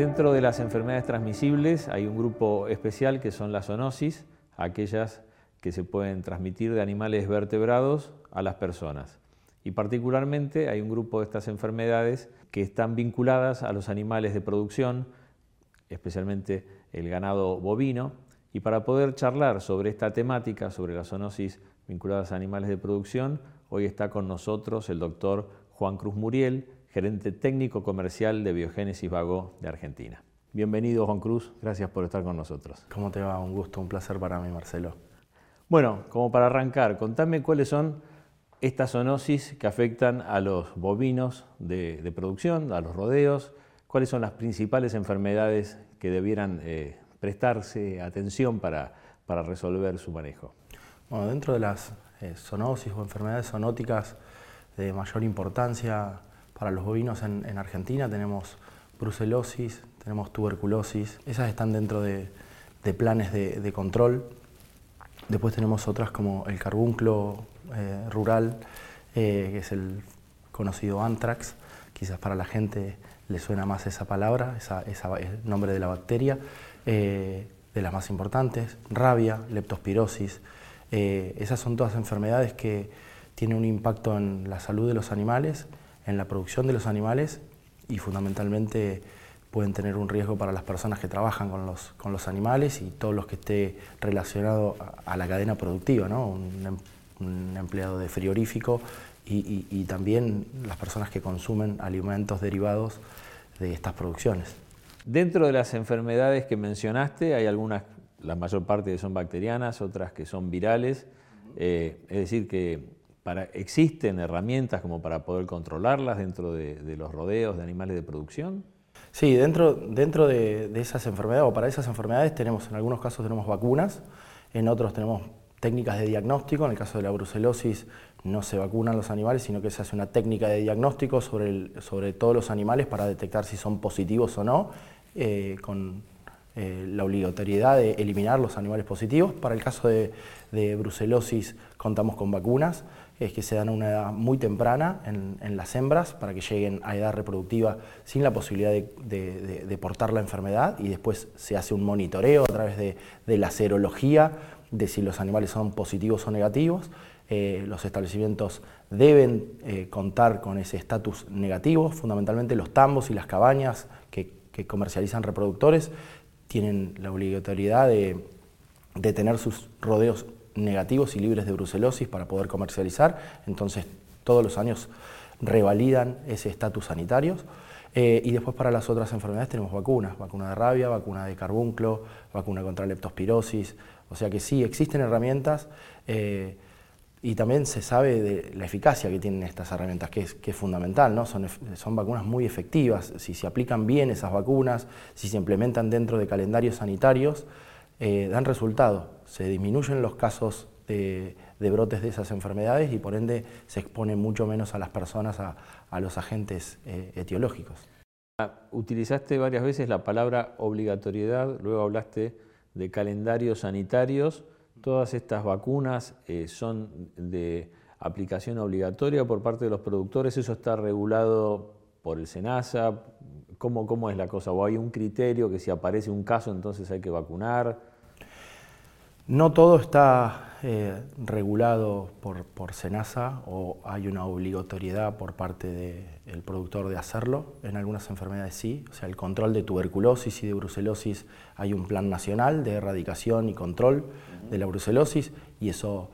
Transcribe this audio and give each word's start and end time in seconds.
Dentro 0.00 0.32
de 0.32 0.40
las 0.40 0.60
enfermedades 0.60 1.04
transmisibles 1.04 1.86
hay 1.88 2.06
un 2.06 2.16
grupo 2.16 2.68
especial 2.68 3.20
que 3.20 3.30
son 3.30 3.52
las 3.52 3.66
zoonosis, 3.66 4.24
aquellas 4.56 5.20
que 5.60 5.72
se 5.72 5.84
pueden 5.84 6.22
transmitir 6.22 6.72
de 6.72 6.80
animales 6.80 7.28
vertebrados 7.28 8.10
a 8.30 8.40
las 8.40 8.54
personas. 8.54 9.18
Y 9.62 9.72
particularmente 9.72 10.70
hay 10.70 10.80
un 10.80 10.88
grupo 10.88 11.20
de 11.20 11.26
estas 11.26 11.48
enfermedades 11.48 12.30
que 12.50 12.62
están 12.62 12.96
vinculadas 12.96 13.62
a 13.62 13.74
los 13.74 13.90
animales 13.90 14.32
de 14.32 14.40
producción, 14.40 15.06
especialmente 15.90 16.66
el 16.94 17.10
ganado 17.10 17.60
bovino. 17.60 18.12
Y 18.54 18.60
para 18.60 18.86
poder 18.86 19.14
charlar 19.14 19.60
sobre 19.60 19.90
esta 19.90 20.14
temática, 20.14 20.70
sobre 20.70 20.94
las 20.94 21.08
zoonosis 21.08 21.60
vinculadas 21.88 22.32
a 22.32 22.36
animales 22.36 22.70
de 22.70 22.78
producción, 22.78 23.42
hoy 23.68 23.84
está 23.84 24.08
con 24.08 24.28
nosotros 24.28 24.88
el 24.88 24.98
doctor 24.98 25.50
Juan 25.72 25.98
Cruz 25.98 26.14
Muriel, 26.14 26.70
gerente 26.90 27.30
técnico 27.30 27.84
comercial 27.84 28.42
de 28.42 28.52
Biogénesis 28.52 29.08
Vago 29.08 29.56
de 29.60 29.68
Argentina. 29.68 30.24
Bienvenido 30.52 31.06
Juan 31.06 31.20
Cruz, 31.20 31.52
gracias 31.62 31.88
por 31.90 32.04
estar 32.04 32.24
con 32.24 32.36
nosotros. 32.36 32.84
¿Cómo 32.92 33.12
te 33.12 33.20
va? 33.20 33.38
Un 33.38 33.54
gusto, 33.54 33.80
un 33.80 33.88
placer 33.88 34.18
para 34.18 34.40
mí, 34.40 34.48
Marcelo. 34.50 34.96
Bueno, 35.68 36.06
como 36.08 36.32
para 36.32 36.46
arrancar, 36.46 36.98
contame 36.98 37.42
cuáles 37.42 37.68
son 37.68 38.02
estas 38.60 38.90
zoonosis 38.90 39.56
que 39.56 39.68
afectan 39.68 40.20
a 40.20 40.40
los 40.40 40.74
bovinos 40.74 41.46
de, 41.60 42.12
producción, 42.14 42.72
a 42.72 42.80
los 42.80 42.96
rodeos, 42.96 43.52
cuáles 43.86 44.08
son 44.08 44.20
las 44.22 44.32
principales 44.32 44.94
enfermedades 44.94 45.78
que 46.00 46.10
debieran 46.10 46.60
eh, 46.64 46.98
prestarse 47.20 48.02
atención 48.02 48.58
para, 48.58 48.94
resolver 49.28 49.96
su 50.00 50.10
manejo. 50.10 50.56
Bueno, 51.08 51.28
dentro 51.28 51.52
de 51.52 51.60
las 51.60 51.92
eh, 52.20 52.34
zoonosis 52.34 52.92
o 52.92 53.00
enfermedades 53.00 53.48
zoonóticas 53.48 54.16
de 54.76 54.92
mayor 54.92 55.22
importancia 55.22 56.22
para 56.60 56.70
los 56.70 56.84
bovinos 56.84 57.24
en, 57.24 57.58
Argentina. 57.58 58.08
Tenemos 58.08 58.56
brucelosis, 59.00 59.82
tenemos 60.04 60.32
tuberculosis, 60.32 61.18
esas 61.26 61.48
están 61.48 61.72
dentro 61.72 62.02
de, 62.02 62.30
planes 62.96 63.32
de 63.32 63.72
control. 63.72 64.30
Después 65.28 65.54
tenemos 65.54 65.86
otras 65.88 66.10
como 66.10 66.44
el 66.48 66.58
carbunclo 66.58 67.44
eh, 67.74 68.04
rural, 68.10 68.58
eh, 69.14 69.48
que 69.52 69.58
es 69.58 69.72
el 69.72 70.02
conocido 70.50 71.02
anthrax, 71.02 71.54
quizás 71.92 72.18
para 72.18 72.34
la 72.34 72.44
gente 72.44 72.96
le 73.28 73.38
suena 73.38 73.64
más 73.64 73.86
esa 73.86 74.06
palabra, 74.06 74.56
esa, 74.58 74.82
el 74.82 75.40
nombre 75.44 75.72
de 75.72 75.78
la 75.78 75.86
bacteria, 75.86 76.38
eh, 76.84 77.48
de 77.72 77.82
las 77.82 77.92
más 77.92 78.10
importantes, 78.10 78.76
rabia, 78.90 79.40
leptospirosis. 79.50 80.40
esas 80.90 81.60
son 81.60 81.76
todas 81.76 81.94
enfermedades 81.94 82.52
que 82.52 82.90
tienen 83.36 83.56
un 83.56 83.64
impacto 83.64 84.18
en 84.18 84.50
la 84.50 84.58
salud 84.58 84.88
de 84.88 84.94
los 84.94 85.12
animales, 85.12 85.68
en 86.10 86.18
la 86.18 86.26
producción 86.26 86.66
de 86.66 86.72
los 86.72 86.86
animales 86.86 87.40
y 87.88 87.98
fundamentalmente 87.98 89.02
pueden 89.50 89.72
tener 89.72 89.96
un 89.96 90.08
riesgo 90.08 90.36
para 90.36 90.52
las 90.52 90.62
personas 90.62 91.00
que 91.00 91.08
trabajan 91.08 91.50
con 91.50 91.66
los, 91.66 91.92
con 91.96 92.12
los 92.12 92.28
animales 92.28 92.82
y 92.82 92.90
todos 92.90 93.14
los 93.14 93.26
que 93.26 93.34
esté 93.34 93.78
relacionado 94.00 94.76
a, 95.04 95.16
la 95.16 95.26
cadena 95.26 95.56
productiva, 95.56 96.08
¿no? 96.08 96.36
Em, 96.36 96.76
un, 97.20 97.56
empleado 97.56 97.98
de 97.98 98.08
frigorífico 98.08 98.80
y, 99.26 99.84
también 99.84 100.46
las 100.66 100.76
personas 100.76 101.10
que 101.10 101.20
consumen 101.20 101.76
alimentos 101.80 102.40
derivados 102.40 102.98
de 103.60 103.72
estas 103.72 103.92
producciones. 103.92 104.56
Dentro 105.04 105.46
de 105.46 105.52
las 105.52 105.74
enfermedades 105.74 106.46
que 106.46 106.56
mencionaste, 106.56 107.34
hay 107.34 107.46
algunas, 107.46 107.84
la 108.22 108.34
mayor 108.34 108.64
parte 108.64 108.96
son 108.98 109.14
bacterianas, 109.14 109.82
otras 109.82 110.12
que 110.12 110.26
son 110.26 110.50
virales, 110.50 111.06
eh, 111.56 112.00
es 112.08 112.16
decir, 112.16 112.48
que 112.48 112.80
existen 113.52 114.18
herramientas 114.18 114.80
como 114.80 115.00
para 115.02 115.24
poder 115.24 115.46
controlarlas 115.46 116.18
dentro 116.18 116.52
de, 116.52 116.76
de 116.76 116.96
los 116.96 117.12
rodeos 117.12 117.56
de 117.56 117.62
animales 117.62 117.96
de 117.96 118.02
producción. 118.02 118.64
Sí, 119.12 119.34
dentro, 119.34 119.74
dentro 119.74 120.28
de, 120.28 120.70
esas 120.76 121.06
enfermedades 121.06 121.48
o 121.48 121.52
para 121.52 121.66
esas 121.66 121.86
enfermedades 121.88 122.34
tenemos, 122.34 122.68
en 122.68 122.76
algunos 122.76 123.00
casos 123.00 123.24
tenemos 123.24 123.46
vacunas, 123.46 124.02
en 124.54 124.68
otros 124.68 124.92
tenemos 124.92 125.22
técnicas 125.58 125.98
de 125.98 126.06
diagnóstico, 126.06 126.64
en 126.64 126.70
el 126.70 126.78
caso 126.78 126.98
de 126.98 127.04
la 127.04 127.10
brucelosis 127.10 127.86
no 128.22 128.42
se 128.42 128.58
vacunan 128.58 128.96
los 128.96 129.10
animales, 129.10 129.42
sino 129.42 129.60
que 129.60 129.70
se 129.70 129.82
hace 129.82 129.96
una 129.96 130.06
técnica 130.06 130.48
de 130.48 130.60
diagnóstico 130.60 131.20
sobre, 131.20 131.80
sobre 131.80 132.12
todos 132.12 132.34
los 132.34 132.50
animales 132.50 132.86
para 132.86 133.06
detectar 133.06 133.44
si 133.44 133.56
son 133.56 133.80
positivos 133.80 134.38
o 134.38 134.44
no, 134.44 134.70
eh, 135.14 135.56
con 135.60 136.02
eh, 136.62 136.84
la 136.86 137.04
obligatoriedad 137.04 137.78
de 137.78 137.92
eliminar 137.92 138.38
los 138.38 138.58
animales 138.58 138.84
positivos. 138.84 139.32
Para 139.32 139.54
el 139.54 139.64
caso 139.64 139.88
de, 139.88 140.12
brucelosis 140.76 141.56
contamos 141.78 142.16
con 142.16 142.30
vacunas 142.30 142.84
es 143.18 143.32
que 143.32 143.40
se 143.40 143.54
dan 143.54 143.70
a 143.70 143.72
una 143.72 143.88
edad 143.88 144.12
muy 144.12 144.36
temprana 144.36 145.00
en, 145.06 145.56
las 145.56 145.74
hembras 145.74 146.12
para 146.12 146.34
que 146.34 146.42
lleguen 146.42 146.80
a 146.82 146.96
edad 146.96 147.14
reproductiva 147.14 147.78
sin 148.04 148.22
la 148.22 148.34
posibilidad 148.34 148.72
de, 148.72 149.78
portar 149.80 150.12
la 150.12 150.20
enfermedad 150.20 150.78
y 150.78 150.88
después 150.88 151.28
se 151.34 151.56
hace 151.56 151.72
un 151.72 151.82
monitoreo 151.82 152.42
a 152.44 152.52
través 152.52 152.76
de, 152.76 153.38
la 153.38 153.50
serología 153.50 154.32
de 154.70 154.86
si 154.86 155.00
los 155.00 155.18
animales 155.18 155.48
son 155.48 155.72
positivos 155.72 156.26
o 156.26 156.30
negativos. 156.30 156.90
Eh, 157.30 157.64
los 157.66 157.86
establecimientos 157.86 158.60
deben 158.90 159.52
eh, 159.64 159.86
contar 159.88 160.42
con 160.42 160.58
ese 160.58 160.76
estatus 160.76 161.26
negativo, 161.30 161.90
fundamentalmente 161.90 162.54
los 162.54 162.74
tambos 162.74 163.08
y 163.08 163.14
las 163.14 163.24
cabañas 163.24 163.88
que, 164.10 164.38
comercializan 164.66 165.22
reproductores 165.22 165.90
tienen 166.50 166.94
la 167.00 167.12
obligatoriedad 167.12 167.86
de, 167.86 168.18
tener 169.14 169.38
sus 169.38 169.68
rodeos 169.80 170.26
negativos 170.56 171.14
y 171.14 171.20
libres 171.20 171.46
de 171.46 171.52
brucelosis 171.52 172.08
para 172.08 172.26
poder 172.26 172.48
comercializar, 172.48 173.18
entonces 173.46 173.86
todos 174.24 174.42
los 174.42 174.58
años 174.58 174.88
revalidan 175.40 176.18
ese 176.26 176.48
estatus 176.48 176.86
sanitario. 176.86 177.36
Eh, 177.94 178.20
y 178.24 178.32
después 178.32 178.56
para 178.56 178.72
las 178.72 178.90
otras 178.90 179.12
enfermedades 179.12 179.48
tenemos 179.48 179.70
vacunas, 179.70 180.18
vacuna 180.18 180.48
de 180.48 180.54
rabia, 180.56 180.88
vacuna 180.88 181.24
de 181.24 181.36
carbunclo, 181.36 182.02
vacuna 182.32 182.62
contra 182.62 182.84
leptospirosis, 182.84 183.76
o 184.08 184.16
sea 184.16 184.28
que 184.28 184.40
sí, 184.40 184.64
existen 184.64 185.02
herramientas 185.02 185.68
eh, 186.08 186.56
y 187.22 187.34
también 187.34 187.66
se 187.66 187.82
sabe 187.82 188.22
de 188.22 188.54
la 188.54 188.64
eficacia 188.64 189.10
que 189.10 189.18
tienen 189.18 189.42
estas 189.42 189.70
herramientas, 189.72 190.08
que 190.10 190.20
es, 190.20 190.34
que 190.34 190.52
es 190.52 190.56
fundamental, 190.56 191.14
¿no? 191.14 191.26
son, 191.26 191.46
son 191.74 191.96
vacunas 191.96 192.24
muy 192.24 192.46
efectivas, 192.46 193.12
si 193.16 193.34
se 193.34 193.46
aplican 193.46 193.86
bien 193.86 194.10
esas 194.10 194.32
vacunas, 194.32 194.86
si 195.14 195.28
se 195.28 195.36
implementan 195.36 195.90
dentro 195.90 196.16
de 196.16 196.26
calendarios 196.26 196.76
sanitarios, 196.76 197.46
eh, 197.98 198.28
dan 198.28 198.46
resultado. 198.46 199.10
Se 199.26 199.44
disminuyen 199.44 200.00
los 200.00 200.14
casos 200.14 200.68
de, 200.88 201.36
brotes 201.58 202.02
de 202.02 202.08
esas 202.08 202.30
enfermedades 202.30 202.92
y 202.92 202.98
por 202.98 203.14
ende 203.14 203.44
se 203.66 203.80
expone 203.80 204.16
mucho 204.16 204.46
menos 204.46 204.74
a 204.74 204.78
las 204.78 204.88
personas 204.88 205.38
a, 205.38 206.00
los 206.00 206.18
agentes 206.18 206.78
eh, 206.86 207.12
etiológicos. 207.14 207.88
Utilizaste 208.70 209.36
varias 209.36 209.62
veces 209.62 209.88
la 209.88 210.02
palabra 210.02 210.54
obligatoriedad, 210.56 211.60
luego 211.60 211.82
hablaste 211.82 212.34
de 212.72 212.90
calendarios 212.90 213.60
sanitarios. 213.60 214.44
Todas 214.80 215.14
estas 215.14 215.44
vacunas 215.44 216.14
eh, 216.26 216.48
son 216.48 217.10
de 217.16 217.72
aplicación 217.98 218.58
obligatoria 218.58 219.26
por 219.26 219.42
parte 219.42 219.66
de 219.66 219.70
los 219.70 219.80
productores. 219.80 220.36
¿Eso 220.36 220.52
está 220.52 220.76
regulado 220.76 221.74
por 222.02 222.18
el 222.18 222.26
SENASA? 222.26 223.02
¿Cómo, 223.58 223.86
¿Cómo 223.86 224.10
es 224.10 224.16
la 224.16 224.26
cosa? 224.26 224.52
¿O 224.52 224.64
hay 224.64 224.76
un 224.76 224.90
criterio 224.90 225.50
que 225.50 225.58
si 225.58 225.70
aparece 225.70 226.10
un 226.10 226.24
caso 226.24 226.50
entonces 226.50 226.90
hay 226.90 227.00
que 227.00 227.10
vacunar? 227.10 227.89
No 229.30 229.52
todo 229.52 229.78
está 229.78 230.56
eh, 230.64 231.04
regulado 231.24 232.10
por, 232.20 232.42
por, 232.42 232.74
SENASA 232.74 233.42
o 233.46 233.78
hay 233.84 234.08
una 234.08 234.26
obligatoriedad 234.26 235.18
por 235.18 235.34
parte 235.34 235.68
del 236.26 236.42
productor 236.42 236.88
de 236.88 236.96
hacerlo. 236.96 237.54
En 237.62 237.76
algunas 237.76 238.10
enfermedades 238.10 238.56
sí, 238.56 238.84
o 238.90 238.92
sea, 238.92 239.08
el 239.08 239.14
control 239.14 239.52
de 239.52 239.62
tuberculosis 239.62 240.42
y 240.42 240.48
de 240.48 240.54
brucelosis 240.54 241.26
hay 241.54 241.72
un 241.72 241.86
plan 241.86 242.10
nacional 242.10 242.64
de 242.64 242.72
erradicación 242.72 243.48
y 243.48 243.54
control 243.54 244.06
de 244.50 244.58
la 244.58 244.66
brucelosis 244.66 245.30
y 245.60 245.68
eso 245.68 246.10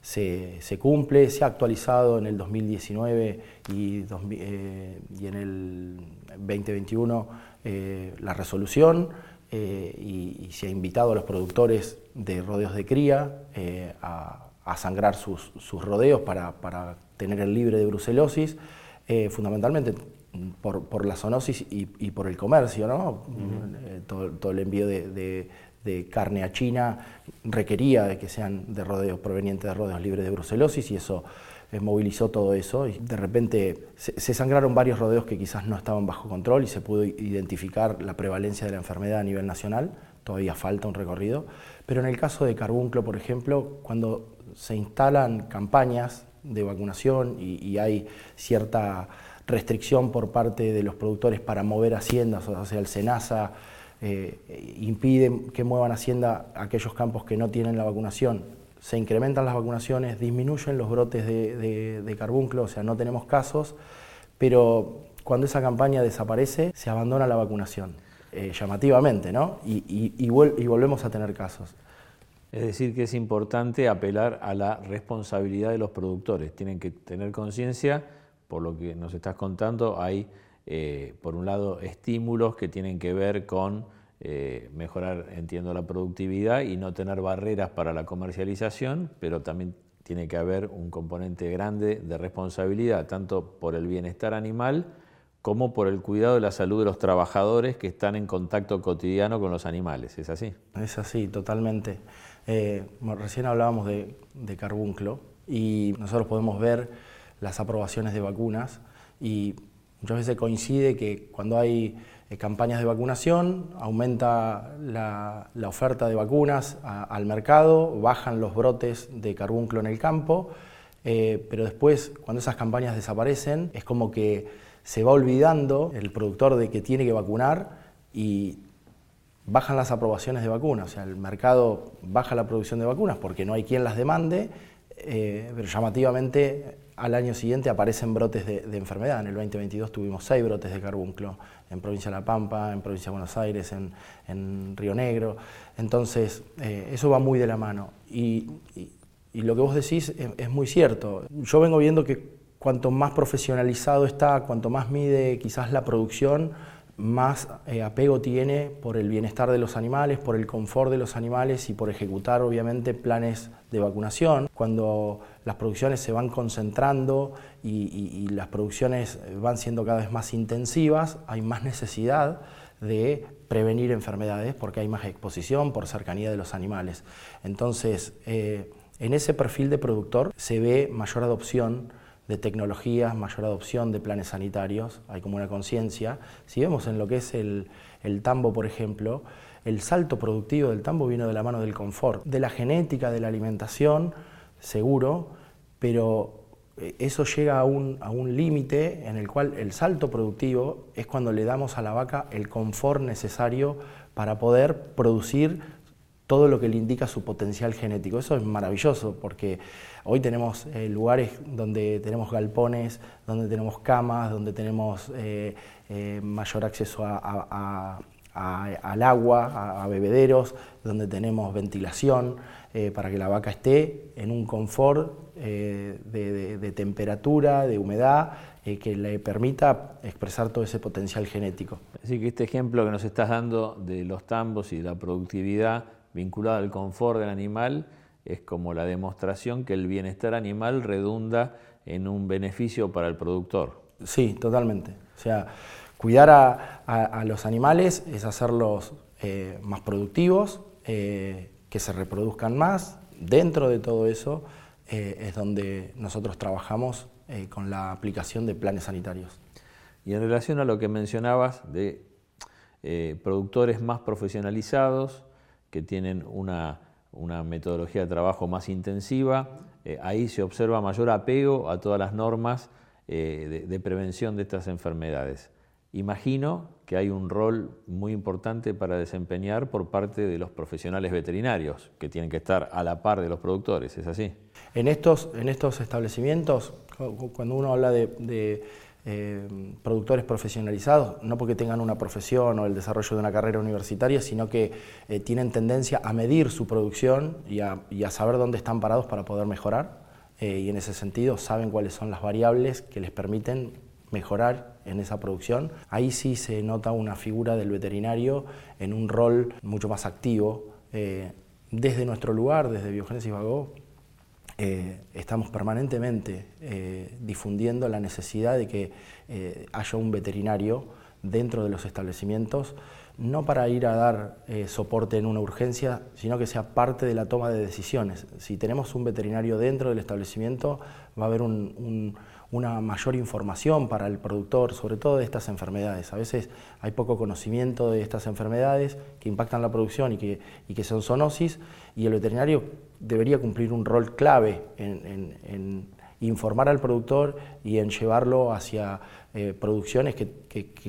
se, 0.00 0.78
cumple, 0.78 1.30
se 1.30 1.42
ha 1.42 1.48
actualizado 1.48 2.18
en 2.18 2.26
el 2.26 2.38
2019 2.38 3.40
y, 3.72 4.04
eh, 4.30 5.00
y 5.18 5.26
en 5.26 5.34
el 5.34 5.96
2021 6.38 7.28
eh, 7.64 8.14
la 8.20 8.34
resolución. 8.34 9.08
Eh, 9.54 9.94
y, 10.00 10.50
se 10.50 10.66
ha 10.66 10.70
invitado 10.70 11.12
a 11.12 11.14
los 11.14 11.24
productores 11.24 11.98
de 12.14 12.40
rodeos 12.40 12.74
de 12.74 12.86
cría 12.86 13.42
eh, 13.54 13.92
a, 14.00 14.48
sangrar 14.76 15.14
sus, 15.14 15.52
rodeos 15.72 16.22
para, 16.22 16.96
tener 17.18 17.38
el 17.40 17.52
libre 17.52 17.76
de 17.76 17.84
brucelosis, 17.84 18.56
eh, 19.06 19.28
fundamentalmente 19.28 19.94
por, 20.62 21.04
la 21.04 21.16
zoonosis 21.16 21.66
y, 21.68 22.10
por 22.12 22.28
el 22.28 22.38
comercio, 22.38 22.86
¿no? 22.86 23.24
todo, 24.06 24.50
el 24.52 24.58
envío 24.58 24.86
de, 24.86 25.50
carne 26.10 26.44
a 26.44 26.52
China 26.52 27.22
requería 27.44 28.04
de 28.04 28.16
que 28.16 28.30
sean 28.30 28.72
de 28.72 28.84
rodeos 28.84 29.18
provenientes 29.18 29.68
de 29.68 29.74
rodeos 29.74 30.00
libres 30.00 30.24
de 30.24 30.30
brucelosis 30.30 30.90
y 30.90 30.96
eso 30.96 31.24
movilizó 31.80 32.30
todo 32.30 32.52
eso 32.54 32.86
y 32.86 32.98
de 32.98 33.16
repente 33.16 33.86
se, 33.96 34.34
sangraron 34.34 34.74
varios 34.74 34.98
rodeos 34.98 35.24
que 35.24 35.38
quizás 35.38 35.66
no 35.66 35.76
estaban 35.76 36.04
bajo 36.06 36.28
control 36.28 36.64
y 36.64 36.66
se 36.66 36.80
pudo 36.80 37.04
identificar 37.04 38.02
la 38.02 38.14
prevalencia 38.14 38.66
de 38.66 38.72
la 38.72 38.78
enfermedad 38.78 39.20
a 39.20 39.24
nivel 39.24 39.46
nacional, 39.46 39.92
todavía 40.22 40.54
falta 40.54 40.86
un 40.88 40.94
recorrido, 40.94 41.46
pero 41.86 42.00
en 42.00 42.06
el 42.06 42.18
caso 42.18 42.44
de 42.44 42.54
carbunclo, 42.54 43.02
por 43.02 43.16
ejemplo, 43.16 43.78
cuando 43.82 44.36
se 44.54 44.76
instalan 44.76 45.46
campañas 45.48 46.26
de 46.42 46.62
vacunación 46.62 47.36
y, 47.40 47.78
hay 47.78 48.06
cierta 48.36 49.08
restricción 49.46 50.12
por 50.12 50.30
parte 50.30 50.72
de 50.72 50.82
los 50.82 50.94
productores 50.94 51.40
para 51.40 51.62
mover 51.62 51.94
haciendas, 51.94 52.48
o 52.48 52.66
sea, 52.66 52.78
el 52.78 52.86
SENASA 52.86 53.52
eh, 54.00 54.76
impide 54.80 55.30
que 55.54 55.64
muevan 55.64 55.92
hacienda 55.92 56.46
aquellos 56.54 56.92
campos 56.94 57.24
que 57.24 57.36
no 57.36 57.48
tienen 57.48 57.76
la 57.76 57.84
vacunación. 57.84 58.61
Se 58.82 58.98
incrementan 58.98 59.44
las 59.44 59.54
vacunaciones, 59.54 60.18
disminuyen 60.18 60.76
los 60.76 60.90
brotes 60.90 61.24
de, 61.24 62.02
de, 62.02 62.16
carbunclo, 62.16 62.64
o 62.64 62.68
sea, 62.68 62.82
no 62.82 62.96
tenemos 62.96 63.26
casos, 63.26 63.76
pero 64.38 65.04
cuando 65.22 65.46
esa 65.46 65.62
campaña 65.62 66.02
desaparece, 66.02 66.72
se 66.74 66.90
abandona 66.90 67.28
la 67.28 67.36
vacunación, 67.36 67.94
eh, 68.32 68.50
llamativamente, 68.52 69.32
¿no? 69.32 69.60
Y, 69.64 69.84
y, 70.18 70.28
volvemos 70.30 71.04
a 71.04 71.10
tener 71.10 71.32
casos. 71.32 71.76
Es 72.50 72.62
decir, 72.62 72.92
que 72.92 73.04
es 73.04 73.14
importante 73.14 73.88
apelar 73.88 74.40
a 74.42 74.52
la 74.52 74.76
responsabilidad 74.78 75.70
de 75.70 75.78
los 75.78 75.90
productores. 75.90 76.54
Tienen 76.54 76.80
que 76.80 76.90
tener 76.90 77.30
conciencia, 77.30 78.04
por 78.48 78.62
lo 78.62 78.76
que 78.76 78.96
nos 78.96 79.14
estás 79.14 79.36
contando, 79.36 80.02
hay 80.02 80.26
eh, 80.66 81.14
por 81.22 81.34
un 81.34 81.44
lado, 81.44 81.80
estímulos 81.80 82.56
que 82.56 82.68
tienen 82.68 82.98
que 82.98 83.14
ver 83.14 83.46
con 83.46 83.84
eh, 84.24 84.70
mejorar, 84.72 85.30
entiendo, 85.36 85.74
la 85.74 85.82
productividad 85.82 86.60
y 86.60 86.76
no 86.76 86.94
tener 86.94 87.20
barreras 87.20 87.70
para 87.70 87.92
la 87.92 88.06
comercialización, 88.06 89.10
pero 89.18 89.42
también 89.42 89.74
tiene 90.04 90.28
que 90.28 90.36
haber 90.36 90.68
un 90.68 90.90
componente 90.90 91.50
grande 91.50 91.96
de 91.96 92.18
responsabilidad, 92.18 93.08
tanto 93.08 93.58
por 93.58 93.74
el 93.74 93.88
bienestar 93.88 94.32
animal 94.32 94.86
como 95.42 95.74
por 95.74 95.88
el 95.88 96.00
cuidado 96.00 96.36
de 96.36 96.40
la 96.40 96.52
salud 96.52 96.78
de 96.78 96.84
los 96.84 97.00
trabajadores 97.00 97.76
que 97.76 97.88
están 97.88 98.14
en 98.14 98.28
contacto 98.28 98.80
cotidiano 98.80 99.40
con 99.40 99.50
los 99.50 99.66
animales. 99.66 100.16
¿Es 100.20 100.30
así? 100.30 100.54
Es 100.80 100.98
así, 100.98 101.26
totalmente. 101.26 101.98
Eh, 102.46 102.84
recién 103.18 103.46
hablábamos 103.46 103.88
de, 103.88 104.16
de 104.34 104.56
carbunclo 104.56 105.18
y 105.48 105.96
nosotros 105.98 106.28
podemos 106.28 106.60
ver 106.60 106.90
las 107.40 107.58
aprobaciones 107.58 108.14
de 108.14 108.20
vacunas 108.20 108.80
y 109.20 109.56
Muchas 110.02 110.16
veces 110.16 110.36
coincide 110.36 110.96
que 110.96 111.28
cuando 111.30 111.56
hay 111.56 111.96
campañas 112.38 112.78
de 112.78 112.84
vacunación, 112.84 113.70
aumenta 113.78 114.74
la, 114.80 115.50
oferta 115.66 116.08
de 116.08 116.14
vacunas 116.14 116.78
al 116.82 117.26
mercado, 117.26 118.00
bajan 118.00 118.40
los 118.40 118.54
brotes 118.54 119.08
de 119.12 119.34
carbúnculo 119.34 119.80
en 119.80 119.86
el 119.86 119.98
campo, 119.98 120.50
eh, 121.04 121.44
pero 121.50 121.64
después, 121.64 122.12
cuando 122.24 122.40
esas 122.40 122.56
campañas 122.56 122.94
desaparecen, 122.94 123.70
es 123.74 123.84
como 123.84 124.10
que 124.10 124.46
se 124.84 125.02
va 125.02 125.12
olvidando 125.12 125.92
el 125.94 126.12
productor 126.12 126.56
de 126.56 126.70
que 126.70 126.80
tiene 126.80 127.04
que 127.04 127.12
vacunar 127.12 127.78
y 128.12 128.58
bajan 129.46 129.76
las 129.76 129.90
aprobaciones 129.90 130.42
de 130.42 130.48
vacunas, 130.48 130.86
o 130.86 130.94
sea, 130.94 131.02
el 131.02 131.16
mercado 131.16 131.92
baja 132.02 132.34
la 132.34 132.46
producción 132.46 132.78
de 132.80 132.86
vacunas 132.86 133.16
porque 133.16 133.44
no 133.44 133.54
hay 133.54 133.64
quien 133.64 133.84
las 133.84 133.96
demande, 133.96 134.50
eh, 134.96 135.50
pero 135.54 135.66
llamativamente 135.66 136.78
al 137.02 137.16
año 137.16 137.34
siguiente 137.34 137.68
aparecen 137.68 138.14
brotes 138.14 138.46
de, 138.46 138.78
enfermedad. 138.78 139.18
En 139.18 139.26
el 139.26 139.34
2022 139.34 139.90
tuvimos 139.90 140.22
seis 140.22 140.44
brotes 140.44 140.72
de 140.72 140.80
carbunclo 140.80 141.36
en 141.68 141.80
provincia 141.80 142.12
de 142.12 142.16
La 142.16 142.24
Pampa, 142.24 142.72
en 142.72 142.80
provincia 142.80 143.06
de 143.06 143.10
Buenos 143.10 143.36
Aires, 143.36 143.74
en, 144.28 144.76
Río 144.76 144.94
Negro. 144.94 145.36
Entonces, 145.76 146.44
eh, 146.60 146.90
eso 146.92 147.10
va 147.10 147.18
muy 147.18 147.40
de 147.40 147.48
la 147.48 147.56
mano. 147.56 147.90
Y, 148.08 148.46
lo 149.34 149.56
que 149.56 149.60
vos 149.62 149.74
decís 149.74 150.14
es, 150.16 150.50
muy 150.50 150.68
cierto. 150.68 151.24
Yo 151.30 151.58
vengo 151.58 151.78
viendo 151.78 152.04
que 152.04 152.36
cuanto 152.60 152.92
más 152.92 153.10
profesionalizado 153.10 154.06
está, 154.06 154.42
cuanto 154.42 154.70
más 154.70 154.90
mide 154.90 155.40
quizás 155.40 155.72
la 155.72 155.84
producción, 155.84 156.52
más 157.02 157.48
eh, 157.66 157.82
apego 157.82 158.20
tiene 158.20 158.70
por 158.70 158.96
el 158.96 159.08
bienestar 159.08 159.50
de 159.50 159.58
los 159.58 159.76
animales, 159.76 160.20
por 160.20 160.36
el 160.36 160.46
confort 160.46 160.88
de 160.88 160.98
los 160.98 161.16
animales 161.16 161.68
y 161.68 161.74
por 161.74 161.90
ejecutar 161.90 162.42
obviamente 162.42 162.94
planes 162.94 163.50
de 163.72 163.80
vacunación. 163.80 164.48
Cuando 164.54 165.18
las 165.44 165.56
producciones 165.56 165.98
se 165.98 166.12
van 166.12 166.28
concentrando 166.28 167.34
y, 167.64 168.28
las 168.28 168.46
producciones 168.46 169.18
van 169.40 169.58
siendo 169.58 169.84
cada 169.84 169.98
vez 169.98 170.12
más 170.12 170.32
intensivas, 170.32 171.18
hay 171.26 171.42
más 171.42 171.64
necesidad 171.64 172.42
de 172.80 173.26
prevenir 173.48 173.90
enfermedades 173.90 174.54
porque 174.54 174.78
hay 174.78 174.86
más 174.86 175.04
exposición 175.04 175.72
por 175.72 175.88
cercanía 175.88 176.30
de 176.30 176.36
los 176.36 176.54
animales. 176.54 177.02
Entonces, 177.42 178.14
eh, 178.26 178.70
en 179.00 179.12
ese 179.12 179.34
perfil 179.34 179.70
de 179.70 179.78
productor 179.78 180.32
se 180.36 180.60
ve 180.60 180.88
mayor 180.90 181.24
adopción 181.24 181.92
de 182.28 182.36
tecnologías, 182.36 183.14
mayor 183.14 183.44
adopción 183.44 183.92
de 183.92 184.00
planes 184.00 184.28
sanitarios, 184.28 185.00
hay 185.08 185.20
como 185.20 185.36
una 185.36 185.48
conciencia. 185.48 186.18
Si 186.46 186.60
vemos 186.60 186.86
en 186.86 186.98
lo 186.98 187.06
que 187.06 187.16
es 187.16 187.34
el, 187.34 187.68
el, 188.02 188.22
tambo, 188.22 188.52
por 188.52 188.66
ejemplo, 188.66 189.22
el 189.64 189.80
salto 189.80 190.18
productivo 190.18 190.70
del 190.70 190.82
tambo 190.82 191.06
vino 191.06 191.26
de 191.26 191.32
la 191.32 191.42
mano 191.42 191.60
del 191.60 191.74
confort, 191.74 192.24
de 192.24 192.40
la 192.40 192.48
genética, 192.48 193.10
de 193.10 193.20
la 193.20 193.28
alimentación, 193.28 194.14
seguro, 194.60 195.30
pero 195.78 196.42
eh, 196.76 196.94
eso 196.98 197.24
llega 197.24 197.58
a 197.58 197.64
un, 197.64 197.98
a 198.00 198.10
un 198.10 198.36
límite 198.36 199.06
en 199.06 199.16
el 199.16 199.28
cual 199.28 199.54
el 199.54 199.72
salto 199.72 200.10
productivo 200.10 200.88
es 200.94 201.06
cuando 201.06 201.32
le 201.32 201.44
damos 201.44 201.76
a 201.76 201.82
la 201.82 201.92
vaca 201.92 202.26
el 202.30 202.48
confort 202.48 203.02
necesario 203.02 203.78
para 204.14 204.38
poder 204.38 204.94
producir 204.94 205.60
todo 206.32 206.48
lo 206.48 206.58
que 206.58 206.66
le 206.66 206.78
indica 206.78 207.06
su 207.06 207.24
potencial 207.24 207.74
genético. 207.74 208.18
Eso 208.18 208.34
es 208.34 208.42
maravilloso 208.42 209.18
porque 209.20 209.58
hoy 210.04 210.18
tenemos 210.18 210.64
eh, 210.72 210.88
lugares 210.88 211.30
donde 211.44 212.00
tenemos 212.00 212.30
galpones, 212.30 213.00
donde 213.26 213.48
tenemos 213.48 213.80
camas, 213.80 214.30
donde 214.30 214.54
tenemos 214.54 215.12
eh, 215.14 215.54
mayor 216.22 216.64
acceso 216.64 217.04
al 217.04 219.02
agua, 219.02 219.82
a, 219.84 219.86
bebederos, 219.88 220.54
donde 220.82 221.06
tenemos 221.06 221.52
ventilación. 221.52 222.36
Eh, 222.74 222.90
para 222.90 223.10
que 223.10 223.18
la 223.18 223.28
vaca 223.28 223.50
esté 223.50 224.12
en 224.16 224.30
un 224.30 224.46
confort 224.46 225.12
eh, 225.36 225.98
de, 226.06 226.72
temperatura, 226.72 227.66
de 227.66 227.76
humedad, 227.76 228.32
eh, 228.64 228.78
que 228.78 228.96
le 228.96 229.18
permita 229.18 229.98
expresar 230.02 230.48
todo 230.48 230.64
ese 230.64 230.78
potencial 230.78 231.26
genético. 231.26 231.80
Así 232.02 232.18
que 232.18 232.28
este 232.28 232.44
ejemplo 232.44 232.82
que 232.86 232.90
nos 232.90 233.04
estás 233.04 233.28
dando 233.28 233.74
de 233.74 234.06
los 234.06 234.24
tambos 234.24 234.72
y 234.72 234.80
la 234.80 234.94
productividad 234.94 235.84
vinculada 236.14 236.58
al 236.58 236.70
confort 236.70 237.20
del 237.20 237.28
animal 237.28 237.86
es 238.24 238.40
como 238.40 238.74
la 238.74 238.84
demostración 238.84 239.64
que 239.64 239.74
el 239.74 239.86
bienestar 239.86 240.34
animal 240.34 240.82
redunda 240.82 241.56
en 241.86 242.06
un 242.06 242.28
beneficio 242.28 242.92
para 242.92 243.08
el 243.08 243.16
productor. 243.16 243.82
Sí, 244.04 244.34
totalmente. 244.34 244.92
O 245.16 245.18
sea, 245.18 245.48
cuidar 245.96 246.30
a, 246.30 247.24
los 247.24 247.46
animales 247.46 248.04
es 248.06 248.24
hacerlos 248.24 248.94
más 249.62 249.80
productivos, 249.80 250.60
que 251.72 251.78
se 251.78 251.92
reproduzcan 251.92 252.56
más. 252.56 252.98
Dentro 253.18 253.70
de 253.70 253.78
todo 253.78 254.06
eso 254.06 254.44
eh, 254.88 255.16
es 255.20 255.34
donde 255.34 255.94
nosotros 255.96 256.36
trabajamos 256.36 257.08
eh, 257.28 257.48
con 257.48 257.70
la 257.70 257.92
aplicación 257.92 258.44
de 258.44 258.54
planes 258.54 258.84
sanitarios. 258.84 259.40
Y 260.04 260.12
en 260.12 260.20
relación 260.20 260.58
a 260.58 260.66
lo 260.66 260.78
que 260.78 260.88
mencionabas 260.88 261.72
de 261.72 262.04
eh, 262.82 263.18
productores 263.24 263.80
más 263.80 264.00
profesionalizados, 264.00 265.24
que 265.72 265.82
tienen 265.82 266.24
una, 266.28 266.78
metodología 267.44 268.02
de 268.02 268.06
trabajo 268.06 268.46
más 268.46 268.68
intensiva, 268.68 269.62
ahí 270.00 270.28
se 270.28 270.44
observa 270.44 270.80
mayor 270.80 271.10
apego 271.10 271.68
a 271.68 271.80
todas 271.80 271.98
las 271.98 272.12
normas 272.12 272.70
de 273.08 273.80
prevención 273.82 274.36
de 274.36 274.42
estas 274.42 274.68
enfermedades. 274.68 275.50
Imagino 275.94 276.70
que 276.86 276.96
hay 276.96 277.10
un 277.10 277.28
rol 277.28 277.70
muy 277.86 278.12
importante 278.12 278.72
para 278.72 278.96
desempeñar 278.96 279.68
por 279.68 279.90
parte 279.90 280.22
de 280.22 280.38
los 280.38 280.50
profesionales 280.50 281.12
veterinarios, 281.12 281.90
que 281.98 282.08
tienen 282.08 282.30
que 282.30 282.38
estar 282.38 282.70
a 282.72 282.82
la 282.82 283.02
par 283.02 283.20
de 283.20 283.28
los 283.28 283.40
productores, 283.40 283.98
¿es 283.98 284.06
así? 284.06 284.32
En 284.74 284.88
estos, 284.88 285.28
en 285.34 285.50
estos 285.50 285.82
establecimientos, 285.82 286.72
cuando 287.34 287.56
uno 287.56 287.72
habla 287.72 287.90
de, 287.90 288.64
eh, 289.04 289.48
productores 289.82 290.24
profesionalizados, 290.24 291.22
no 291.22 291.36
porque 291.36 291.54
tengan 291.54 291.80
una 291.80 291.98
profesión 291.98 292.58
o 292.58 292.66
el 292.66 292.74
desarrollo 292.74 293.16
de 293.16 293.20
una 293.20 293.32
carrera 293.32 293.58
universitaria, 293.58 294.20
sino 294.20 294.48
que 294.48 294.72
eh, 295.08 295.20
tienen 295.20 295.50
tendencia 295.50 296.00
a 296.04 296.12
medir 296.12 296.50
su 296.50 296.66
producción 296.66 297.38
y 297.48 297.60
a, 297.60 297.80
saber 298.10 298.38
dónde 298.38 298.58
están 298.58 298.80
parados 298.80 299.06
para 299.06 299.24
poder 299.24 299.46
mejorar. 299.46 300.02
Eh, 300.38 300.60
y 300.60 300.68
en 300.68 300.76
ese 300.76 300.94
sentido 300.94 301.36
saben 301.36 301.70
cuáles 301.70 301.94
son 301.94 302.10
las 302.10 302.22
variables 302.22 302.82
que 302.82 303.00
les 303.00 303.10
permiten 303.10 303.72
mejorar 304.12 304.76
en 304.84 305.00
esa 305.00 305.18
producción. 305.18 305.72
Ahí 305.88 306.12
sí 306.12 306.36
se 306.36 306.62
nota 306.62 306.92
una 306.92 307.16
figura 307.16 307.56
del 307.56 307.70
veterinario 307.70 308.44
en 308.78 308.92
un 308.92 309.08
rol 309.08 309.54
mucho 309.62 309.88
más 309.88 310.06
activo. 310.06 310.66
Eh, 310.92 311.32
desde 311.70 312.04
nuestro 312.04 312.32
lugar, 312.32 312.68
desde 312.68 312.90
Biogénesis 312.90 313.32
Vago, 313.32 313.74
eh, 314.64 315.00
estamos 315.12 315.50
permanentemente 315.50 316.46
eh, 316.60 317.18
difundiendo 317.20 317.88
la 317.88 317.98
necesidad 317.98 318.56
de 318.56 318.68
que 318.68 318.92
haya 319.72 319.98
un 319.98 320.10
veterinario 320.10 320.86
dentro 321.22 321.64
de 321.64 321.70
los 321.70 321.84
establecimientos, 321.84 322.76
no 323.16 323.44
para 323.44 323.68
ir 323.68 323.86
a 323.86 323.96
dar 323.96 324.36
soporte 324.66 325.16
en 325.16 325.24
una 325.24 325.40
urgencia, 325.40 326.02
sino 326.14 326.36
que 326.36 326.46
sea 326.46 326.74
parte 326.74 327.06
de 327.06 327.14
la 327.14 327.26
toma 327.26 327.48
de 327.48 327.58
decisiones. 327.58 328.26
Si 328.36 328.58
tenemos 328.58 328.94
un 328.94 329.04
veterinario 329.04 329.56
dentro 329.56 329.88
del 329.88 329.98
establecimiento, 329.98 330.80
va 331.18 331.24
a 331.24 331.26
haber 331.28 331.40
un 331.40 332.14
una 332.52 332.82
mayor 332.82 333.16
información 333.16 333.88
para 333.88 334.06
el 334.06 334.18
productor, 334.18 334.74
sobre 334.74 334.98
todo 334.98 335.16
de 335.16 335.24
estas 335.24 335.48
enfermedades. 335.48 336.12
A 336.12 336.16
veces 336.16 336.50
hay 336.80 336.92
poco 336.92 337.16
conocimiento 337.16 337.90
de 337.90 338.02
estas 338.02 338.26
enfermedades 338.26 338.98
que 339.20 339.30
impactan 339.30 339.62
la 339.62 339.72
producción 339.72 340.12
y 340.12 340.18
que, 340.18 340.38
y 340.68 340.74
que 340.74 340.84
son 340.84 341.02
zoonosis, 341.02 341.58
y 341.96 342.04
el 342.06 342.12
veterinario 342.12 342.62
debería 343.02 343.38
cumplir 343.38 343.72
un 343.72 343.84
rol 343.84 344.14
clave 344.16 344.62
en, 344.78 345.88
informar 346.20 346.68
al 346.68 346.78
productor 346.78 347.36
y 347.64 347.78
en 347.78 347.90
llevarlo 347.90 348.52
hacia 348.52 349.00
eh, 349.34 349.54
producciones 349.58 350.14
que, 350.14 350.30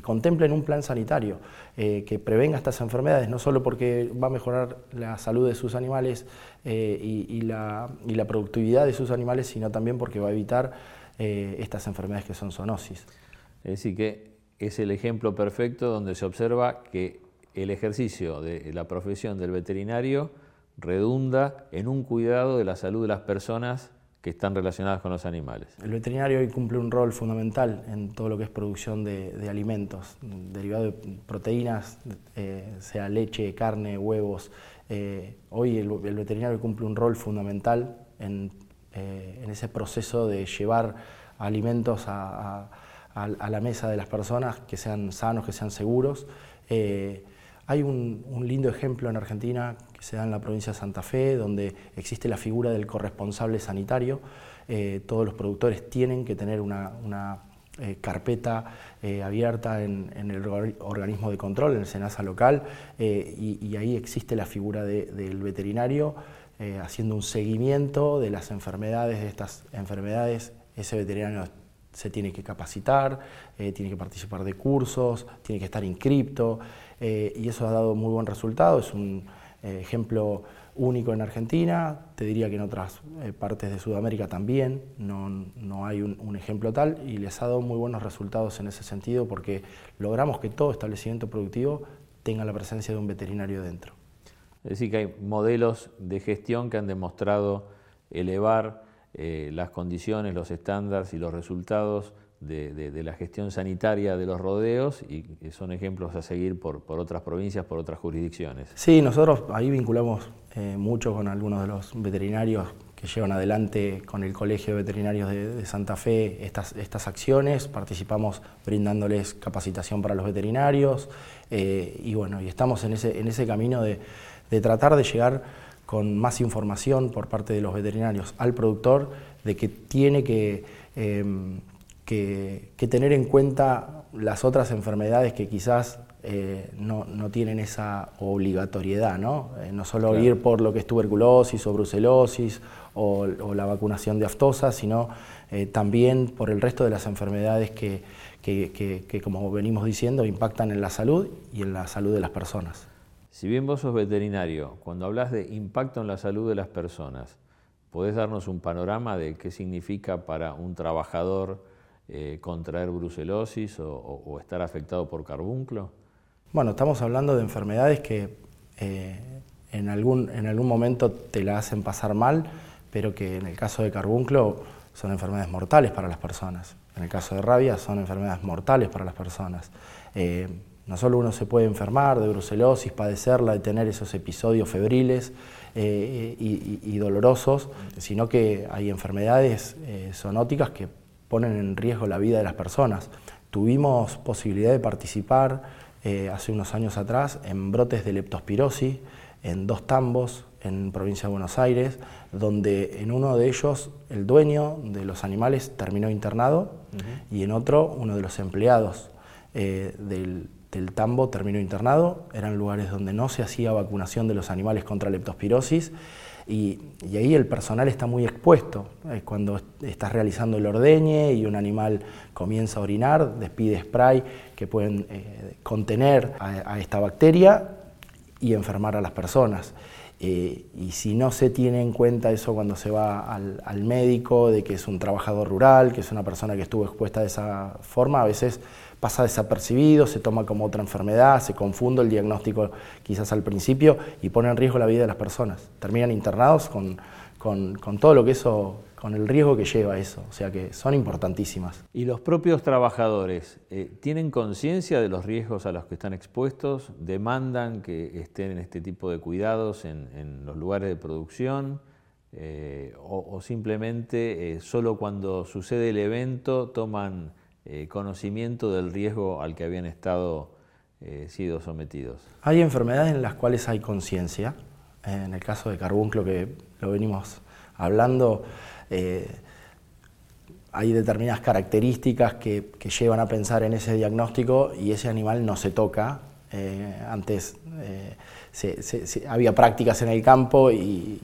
contemplen 0.01 0.51
un 0.51 0.62
plan 0.62 0.84
sanitario, 0.84 1.39
eh, 1.75 2.03
que 2.05 2.20
prevenga 2.20 2.58
estas 2.58 2.79
enfermedades, 2.82 3.29
no 3.29 3.39
solo 3.39 3.63
porque 3.63 4.12
va 4.12 4.27
a 4.27 4.29
mejorar 4.29 4.77
la 4.91 5.17
salud 5.17 5.48
de 5.48 5.55
sus 5.55 5.74
animales 5.74 6.27
eh, 6.65 7.00
y, 7.01 7.41
la, 7.41 7.89
productividad 8.27 8.86
de 8.86 8.93
sus 8.93 9.10
animales, 9.10 9.48
sino 9.48 9.72
también 9.72 9.98
porque 9.98 10.20
va 10.20 10.29
a 10.29 10.32
evitar 10.32 10.72
estas 11.17 11.88
enfermedades 11.88 12.25
que 12.25 12.34
son 12.34 12.51
zoonosis. 12.51 13.05
Es 13.63 13.72
decir, 13.72 13.96
que 13.96 14.34
es 14.60 14.79
el 14.79 14.91
ejemplo 14.91 15.36
perfecto 15.36 15.89
donde 15.89 16.15
se 16.15 16.25
observa 16.25 16.84
que 16.84 17.22
el 17.53 17.70
ejercicio 17.70 18.41
de 18.41 18.74
la 18.74 18.88
profesión 18.88 19.39
del 19.39 19.51
veterinario 19.51 20.32
redunda 20.77 21.68
en 21.72 21.88
un 21.88 22.03
cuidado 22.03 22.58
de 22.58 22.65
la 22.65 22.75
salud 22.75 23.03
de 23.03 23.08
las 23.08 23.22
personas 23.22 23.92
que 24.24 24.30
están 24.30 24.56
relacionadas 24.56 25.01
con 25.01 25.12
los 25.12 25.25
animales. 25.25 25.68
El 25.84 25.92
veterinario 25.92 26.39
hoy 26.39 26.48
cumple 26.48 26.77
un 26.77 26.92
rol 26.92 27.12
fundamental 27.12 27.84
en 27.89 28.13
todo 28.13 28.30
lo 28.30 28.38
que 28.38 28.46
es 28.46 28.50
producción 28.50 29.03
de, 29.03 29.50
alimentos, 29.50 30.15
derivados 30.22 30.94
de 30.94 31.18
proteínas, 31.25 32.00
eh, 32.38 32.74
sea 32.80 33.10
leche, 33.10 33.53
carne, 33.53 33.98
huevos. 33.98 34.50
Eh, 34.88 35.36
hoy 35.50 35.77
el, 35.77 35.89
veterinario 35.89 36.58
cumple 36.62 36.86
un 36.86 36.96
rol 36.96 37.18
fundamental 37.18 37.98
en, 38.18 38.53
eh, 38.94 39.46
ese 39.50 39.68
proceso 39.68 40.25
de 40.27 40.46
llevar 40.46 40.96
alimentos 41.38 42.06
a, 42.08 42.70
la 43.13 43.60
mesa 43.60 43.89
de 43.89 43.98
las 43.98 44.08
personas 44.08 44.62
que 44.62 44.77
sean 44.77 45.12
sanos, 45.12 45.46
que 45.46 45.51
sean 45.51 45.70
seguros. 45.70 46.27
Hay 47.65 47.82
un, 47.82 48.43
lindo 48.46 48.67
ejemplo 48.70 49.10
en 49.10 49.15
Argentina 49.15 49.77
que 49.93 50.03
se 50.03 50.17
da 50.17 50.25
en 50.25 50.32
la 50.32 50.41
provincia 50.41 50.74
de 50.74 50.79
Santa 50.79 51.01
Fe, 51.01 51.36
donde 51.38 51.74
existe 51.96 52.27
la 52.27 52.36
figura 52.36 52.72
del 52.72 52.86
corresponsable 52.86 53.60
sanitario. 53.60 54.20
Eh, 54.67 55.01
todos 55.05 55.25
los 55.25 55.34
productores 55.34 55.89
tienen 55.89 56.25
que 56.25 56.36
tener 56.36 56.60
una, 56.60 57.38
eh, 57.79 57.98
carpeta 58.01 58.65
eh, 59.01 59.24
abierta 59.24 59.82
en, 59.82 60.12
el 60.13 60.46
organismo 60.46 61.32
de 61.32 61.38
control, 61.38 61.74
en 61.74 61.79
el 61.79 61.86
SENASA 61.86 62.22
local, 62.22 62.63
y, 63.00 63.75
ahí 63.77 63.96
existe 63.96 64.36
la 64.36 64.46
figura 64.46 64.84
del 64.84 65.41
veterinario 65.41 66.15
haciendo 66.82 67.15
un 67.15 67.24
seguimiento 67.24 68.22
de 68.22 68.29
las 68.29 68.51
enfermedades, 68.51 69.20
de 69.22 69.27
estas 69.27 69.65
enfermedades. 69.74 70.53
Ese 70.77 70.96
veterinario 70.96 71.46
se 71.91 72.10
tiene 72.10 72.32
que 72.32 72.41
capacitar, 72.41 73.20
tiene 73.58 73.89
que 73.89 73.98
participar 73.98 74.43
de 74.43 74.53
cursos, 74.53 75.27
tiene 75.41 75.60
que 75.60 75.65
estar 75.65 75.84
inscripto. 75.84 76.60
Eh, 77.06 77.34
y 77.36 77.50
eso 77.50 77.68
ha 77.68 77.72
dado 77.72 77.96
muy 77.96 78.14
buen 78.14 78.26
resultado, 78.26 78.80
es 78.80 78.94
un 78.94 79.26
eh, 79.62 79.80
ejemplo 79.82 80.44
único 80.74 81.12
en 81.12 81.20
Argentina, 81.20 82.00
te 82.16 82.24
diría 82.24 82.50
que 82.50 82.56
en 82.56 82.62
otras 82.62 83.02
eh, 83.24 83.34
partes 83.34 83.72
de 83.72 83.78
Sudamérica 83.78 84.30
también, 84.30 84.82
no, 84.98 85.86
hay 85.86 86.02
un, 86.02 86.36
ejemplo 86.38 86.72
tal 86.72 86.98
y 87.06 87.18
les 87.18 87.42
ha 87.42 87.48
dado 87.48 87.60
muy 87.60 87.78
buenos 87.78 88.04
resultados 88.04 88.58
en 88.62 88.68
ese 88.68 88.84
sentido 88.84 89.28
porque 89.28 89.64
logramos 90.00 90.40
que 90.40 90.50
todo 90.50 90.72
establecimiento 90.72 91.30
productivo 91.30 91.84
tenga 92.24 92.46
la 92.46 92.54
presencia 92.54 92.94
de 92.94 93.02
un 93.02 93.08
veterinario 93.08 93.62
dentro. 93.62 93.96
Es 94.64 94.70
decir, 94.70 94.90
que 94.90 94.98
hay 94.98 95.16
modelos 95.22 95.90
de 96.00 96.22
gestión 96.22 96.70
que 96.70 96.78
han 96.78 96.88
demostrado 96.88 97.68
elevar 98.12 98.84
las 99.14 99.72
condiciones, 99.72 100.34
los 100.34 100.52
estándares 100.52 101.14
y 101.14 101.18
los 101.18 101.34
resultados 101.34 102.14
de, 102.48 103.04
la 103.04 103.14
gestión 103.14 103.52
sanitaria 103.52 104.18
de 104.18 104.26
los 104.26 104.40
rodeos 104.40 105.04
y 105.04 105.26
son 105.52 105.72
ejemplos 105.72 106.16
a 106.16 106.22
seguir 106.22 106.60
por, 106.60 106.82
otras 106.88 107.22
provincias, 107.22 107.66
por 107.66 107.80
otras 107.80 108.00
jurisdicciones. 108.00 108.70
Sí, 108.76 109.02
nosotros 109.02 109.44
ahí 109.54 109.70
vinculamos 109.70 110.30
eh, 110.56 110.76
mucho 110.78 111.14
con 111.14 111.28
algunos 111.28 111.62
de 111.62 111.68
los 111.68 111.92
veterinarios 111.96 112.68
que 112.96 113.08
llevan 113.08 113.32
adelante 113.34 114.02
con 114.06 114.24
el 114.24 114.32
Colegio 114.32 114.76
de 114.76 114.84
Veterinarios 114.84 115.30
de, 115.30 115.66
Santa 115.66 115.96
Fe 115.96 116.46
estas, 116.46 116.74
estas 116.74 117.08
acciones, 117.08 117.68
participamos 117.68 118.42
brindándoles 118.66 119.34
capacitación 119.34 120.02
para 120.02 120.16
los 120.16 120.26
veterinarios 120.26 121.10
eh, 121.52 122.00
y 122.04 122.14
bueno, 122.14 122.42
y 122.42 122.48
estamos 122.48 122.84
en 122.84 122.94
ese, 122.94 123.20
en 123.20 123.28
ese 123.28 123.46
camino 123.46 123.82
de, 123.82 124.00
tratar 124.62 124.96
de 124.96 125.04
llegar 125.04 125.44
con 125.88 126.18
más 126.18 126.40
información 126.40 127.10
por 127.10 127.28
parte 127.28 127.54
de 127.54 127.62
los 127.62 127.74
veterinarios 127.74 128.36
al 128.38 128.54
productor 128.54 129.10
de 129.44 129.56
que 129.56 129.68
tiene 129.68 130.24
que 130.24 130.64
eh, 130.96 131.24
que, 132.06 132.88
tener 132.90 133.14
en 133.14 133.26
cuenta 133.26 134.04
las 134.14 134.44
otras 134.44 134.72
enfermedades 134.72 135.34
que 135.34 135.48
quizás 135.48 136.00
eh, 136.22 136.70
no, 136.78 137.06
tienen 137.32 137.60
esa 137.60 138.14
obligatoriedad, 138.20 139.18
¿no? 139.18 139.52
Eh, 139.62 139.72
no 139.72 139.84
solo 139.86 140.18
ir 140.18 140.42
por 140.42 140.62
lo 140.62 140.72
que 140.72 140.80
es 140.80 140.88
tuberculosis 140.88 141.66
o 141.68 141.74
brucelosis 141.74 142.62
o, 142.94 143.26
la 143.28 143.66
vacunación 143.66 144.20
de 144.20 144.26
aftosa, 144.26 144.72
sino 144.72 145.10
eh, 145.52 145.66
también 145.66 146.28
por 146.28 146.50
el 146.50 146.62
resto 146.62 146.84
de 146.84 146.90
las 146.90 147.06
enfermedades 147.08 147.72
que, 147.72 148.04
que, 148.42 149.22
como 149.24 149.50
venimos 149.52 149.86
diciendo, 149.86 150.26
impactan 150.26 150.72
en 150.72 150.82
la 150.82 150.90
salud 150.90 151.30
y 151.54 151.62
en 151.62 151.74
la 151.74 151.88
salud 151.88 152.14
de 152.14 152.20
las 152.20 152.30
personas. 152.30 152.88
Si 153.32 153.48
bien 153.48 153.66
vos 153.66 153.80
sos 153.80 153.94
veterinario, 153.94 154.78
cuando 154.84 155.06
hablas 155.06 155.32
de 155.32 155.48
impacto 155.48 156.02
en 156.02 156.08
la 156.08 156.18
salud 156.18 156.48
de 156.48 156.56
las 156.56 156.68
personas, 156.68 157.38
¿podés 157.90 158.16
darnos 158.16 158.48
un 158.48 158.60
panorama 158.60 159.18
de 159.18 159.36
qué 159.36 159.50
significa 159.50 160.26
para 160.26 160.54
un 160.54 160.76
trabajador 160.76 161.73
eh, 162.15 162.38
contraer 162.39 162.91
brucelosis 162.91 163.79
o, 163.79 164.38
estar 164.39 164.62
afectado 164.62 165.10
por 165.10 165.24
carbunclo? 165.24 165.89
Bueno, 166.51 166.70
estamos 166.70 167.01
hablando 167.01 167.36
de 167.36 167.41
enfermedades 167.41 168.01
que 168.01 168.38
eh, 168.77 169.41
en, 169.72 169.89
algún, 169.89 170.29
en 170.29 170.46
algún 170.46 170.67
momento 170.67 171.12
te 171.12 171.43
la 171.43 171.58
hacen 171.58 171.82
pasar 171.82 172.13
mal, 172.13 172.43
pero 172.91 173.15
que 173.15 173.38
en 173.38 173.48
el 173.48 173.55
caso 173.58 173.82
de 173.82 173.89
carbunclo 173.89 174.58
son 174.93 175.12
enfermedades 175.12 175.50
mortales 175.50 175.89
para 175.89 176.08
las 176.08 176.17
personas. 176.17 176.75
En 176.96 177.01
el 177.01 177.10
caso 177.10 177.34
de 177.34 177.41
rabia 177.41 177.79
son 177.79 177.98
enfermedades 177.98 178.43
mortales 178.43 178.89
para 178.89 179.05
las 179.05 179.15
personas. 179.15 179.72
Eh, 180.13 180.48
no 180.86 180.98
solo 180.98 181.17
uno 181.17 181.32
se 181.32 181.48
puede 181.48 181.65
enfermar 181.65 182.20
de 182.20 182.27
brucelosis, 182.27 182.91
padecerla, 182.91 183.53
de 183.53 183.60
tener 183.60 183.88
esos 183.88 184.13
episodios 184.13 184.70
febriles 184.70 185.34
y, 185.74 186.98
dolorosos, 187.00 187.70
sino 187.98 188.29
que 188.29 188.67
hay 188.70 188.91
enfermedades 188.91 189.75
zoonóticas 190.13 190.70
que 190.70 190.88
ponen 191.34 191.58
en 191.58 191.75
riesgo 191.75 192.06
la 192.06 192.20
vida 192.20 192.38
de 192.38 192.44
las 192.44 192.54
personas. 192.54 193.10
Tuvimos 193.50 194.18
posibilidad 194.18 194.72
de 194.72 194.78
participar 194.80 195.63
eh, 196.04 196.30
hace 196.30 196.52
unos 196.52 196.75
años 196.75 196.96
atrás 196.96 197.40
en 197.44 197.72
brotes 197.72 198.06
de 198.06 198.13
leptospirosis 198.13 198.98
en 199.42 199.66
dos 199.66 199.88
tambos 199.88 200.46
en 200.62 200.92
provincia 200.92 201.28
de 201.28 201.32
Buenos 201.32 201.58
Aires, 201.58 201.98
donde 202.32 203.02
en 203.02 203.12
uno 203.12 203.36
de 203.36 203.48
ellos 203.48 203.90
el 204.12 204.28
dueño 204.28 204.78
de 204.84 205.06
los 205.06 205.24
animales 205.24 205.75
terminó 205.75 206.12
internado 206.12 206.75
y 207.32 207.42
en 207.42 207.52
otro 207.52 207.88
uno 207.88 208.16
de 208.16 208.22
los 208.22 208.38
empleados 208.38 209.10
eh, 209.56 209.96
del, 209.98 210.52
del, 210.72 210.92
tambo 210.92 211.30
terminó 211.30 211.60
internado. 211.60 212.28
Eran 212.36 212.58
lugares 212.58 212.92
donde 212.92 213.12
no 213.12 213.28
se 213.28 213.42
hacía 213.42 213.72
vacunación 213.72 214.28
de 214.28 214.36
los 214.36 214.52
animales 214.52 214.84
contra 214.84 215.10
leptospirosis 215.10 215.94
y, 216.48 216.80
ahí 217.04 217.36
el 217.36 217.46
personal 217.46 217.88
está 217.88 218.06
muy 218.06 218.26
expuesto. 218.26 218.88
Es 219.12 219.24
cuando 219.24 219.60
estás 219.82 220.12
realizando 220.12 220.58
el 220.58 220.66
ordeñe 220.66 221.34
y 221.34 221.46
un 221.46 221.56
animal 221.56 222.02
comienza 222.34 222.80
a 222.80 222.84
orinar, 222.84 223.36
despide 223.40 223.82
spray 223.82 224.24
que 224.56 224.68
pueden 224.68 225.06
eh, 225.10 225.56
contener 225.64 226.34
a, 226.40 226.80
esta 226.80 227.00
bacteria 227.00 227.70
y 228.40 228.54
enfermar 228.54 228.96
a 228.96 229.02
las 229.02 229.12
personas. 229.12 229.74
Eh, 230.20 230.68
y 230.76 230.92
si 230.92 231.16
no 231.16 231.32
se 231.32 231.50
tiene 231.50 231.82
en 231.82 231.92
cuenta 231.92 232.32
eso 232.32 232.54
cuando 232.54 232.76
se 232.76 232.90
va 232.92 233.22
al, 233.22 233.62
al, 233.66 233.84
médico, 233.84 234.52
de 234.52 234.64
que 234.64 234.76
es 234.76 234.88
un 234.88 235.00
trabajador 235.00 235.50
rural, 235.50 235.92
que 235.92 236.02
es 236.02 236.12
una 236.12 236.24
persona 236.24 236.56
que 236.56 236.62
estuvo 236.62 236.86
expuesta 236.86 237.22
de 237.22 237.28
esa 237.28 237.78
forma, 237.82 238.22
a 238.22 238.26
veces 238.26 238.62
pasa 239.04 239.24
desapercibido, 239.24 240.08
se 240.08 240.22
toma 240.22 240.46
como 240.46 240.64
otra 240.64 240.82
enfermedad, 240.82 241.42
se 241.42 241.54
confunde 241.54 242.02
el 242.02 242.10
diagnóstico 242.10 242.72
quizás 243.04 243.34
al 243.34 243.44
principio 243.44 243.98
y 244.22 244.30
pone 244.30 244.50
en 244.50 244.56
riesgo 244.56 244.80
la 244.80 244.86
vida 244.86 245.02
de 245.02 245.08
las 245.08 245.18
personas. 245.18 245.70
Terminan 245.80 246.10
internados 246.10 246.70
con, 246.70 247.02
con, 247.38 247.98
todo 248.00 248.16
lo 248.16 248.24
que 248.24 248.32
eso, 248.32 248.80
con 248.96 249.14
el 249.14 249.28
riesgo 249.28 249.58
que 249.58 249.66
lleva 249.66 249.98
eso, 249.98 250.24
o 250.30 250.32
sea 250.32 250.54
que 250.54 250.72
son 250.72 250.94
importantísimas. 250.94 251.84
¿Y 251.92 252.06
los 252.06 252.22
propios 252.22 252.64
trabajadores 252.64 253.60
eh, 253.70 253.92
tienen 254.00 254.32
conciencia 254.32 255.02
de 255.02 255.10
los 255.10 255.26
riesgos 255.26 255.66
a 255.66 255.74
los 255.74 255.84
que 255.84 255.96
están 255.96 256.14
expuestos? 256.14 256.94
¿Demandan 256.98 257.82
que 257.82 258.22
estén 258.22 258.52
en 258.52 258.60
este 258.60 258.80
tipo 258.80 259.12
de 259.12 259.20
cuidados 259.20 259.84
en, 259.84 260.46
los 260.46 260.56
lugares 260.56 260.88
de 260.88 260.96
producción? 260.96 261.82
Eh, 262.32 262.96
o, 263.04 263.42
simplemente 263.42 264.54
eh, 264.54 264.62
solo 264.62 264.98
cuando 264.98 265.44
sucede 265.44 265.90
el 265.90 265.98
evento 265.98 266.70
toman 266.70 267.34
eh, 267.65 267.88
conocimiento 267.88 268.74
del 268.74 268.91
riesgo 268.91 269.41
al 269.41 269.55
que 269.55 269.63
habían 269.63 269.86
estado 269.86 270.50
eh, 271.00 271.27
sido 271.29 271.62
sometidos. 271.62 272.20
Hay 272.41 272.60
enfermedades 272.62 273.13
en 273.15 273.22
las 273.22 273.36
cuales 273.36 273.70
hay 273.70 273.79
conciencia. 273.79 274.55
En 275.05 275.34
el 275.34 275.39
caso 275.39 275.70
de 275.70 275.77
carbunclo, 275.77 276.25
que 276.25 276.55
lo 276.82 276.91
venimos 276.91 277.41
hablando, 277.75 278.43
eh, 278.89 279.27
hay 280.74 280.91
determinadas 280.91 281.39
características 281.39 282.34
que, 282.34 282.72
llevan 283.00 283.22
a 283.22 283.27
pensar 283.27 283.63
en 283.63 283.74
ese 283.74 283.93
diagnóstico 283.93 284.74
y 284.77 284.91
ese 284.91 285.08
animal 285.08 285.46
no 285.46 285.55
se 285.55 285.72
toca. 285.72 286.20
antes 287.10 287.55
había 289.27 289.55
prácticas 289.55 290.01
en 290.01 290.10
el 290.10 290.22
campo 290.22 290.70
y 290.70 291.20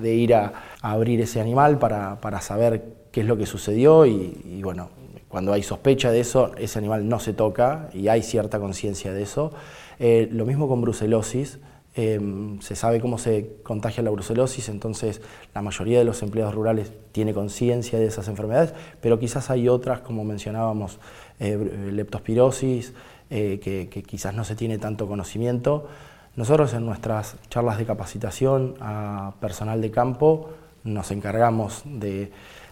de, 0.00 0.14
ir 0.14 0.34
a, 0.34 0.52
abrir 0.80 1.20
ese 1.20 1.40
animal 1.40 1.78
para, 1.78 2.20
para 2.20 2.40
saber 2.40 2.98
qué 3.12 3.20
es 3.20 3.26
lo 3.26 3.36
que 3.36 3.46
sucedió 3.46 4.06
y, 4.06 4.60
bueno, 4.62 4.90
cuando 5.28 5.52
hay 5.52 5.62
sospecha 5.62 6.10
de 6.10 6.20
eso, 6.20 6.52
ese 6.56 6.78
animal 6.78 7.08
no 7.08 7.20
se 7.20 7.32
toca 7.34 7.90
y 7.92 8.08
hay 8.08 8.22
cierta 8.22 8.58
conciencia 8.58 9.12
de 9.12 9.22
eso. 9.22 9.52
Eh, 9.98 10.28
lo 10.32 10.46
mismo 10.46 10.68
con 10.68 10.80
brucelosis, 10.80 11.58
em, 11.94 12.60
se 12.60 12.76
sabe 12.76 13.00
cómo 13.00 13.18
se 13.18 13.56
contagia 13.62 14.02
la 14.02 14.10
brucelosis, 14.10 14.68
entonces 14.68 15.20
la 15.54 15.60
mayoría 15.62 15.98
de 15.98 16.04
los 16.04 16.22
empleados 16.22 16.54
rurales 16.54 16.92
tiene 17.12 17.34
conciencia 17.34 17.98
de 17.98 18.06
esas 18.06 18.28
enfermedades, 18.28 18.72
pero 19.00 19.18
quizás 19.18 19.50
hay 19.50 19.68
otras, 19.68 20.00
como 20.00 20.24
mencionábamos, 20.24 20.98
eh, 21.40 21.90
leptospirosis, 21.92 22.94
eh, 23.30 23.60
que, 23.62 23.88
que 23.90 24.02
quizás 24.02 24.34
no 24.34 24.44
se 24.44 24.54
tiene 24.54 24.78
tanto 24.78 25.06
conocimiento. 25.06 25.88
Nosotros 26.36 26.72
en 26.72 26.86
nuestras 26.86 27.36
charlas 27.50 27.76
de 27.78 27.84
capacitación 27.84 28.76
a 28.80 29.34
personal 29.40 29.82
de 29.82 29.90
campo 29.90 30.50
nos 30.84 31.10
encargamos 31.10 31.82
de, 31.84 32.30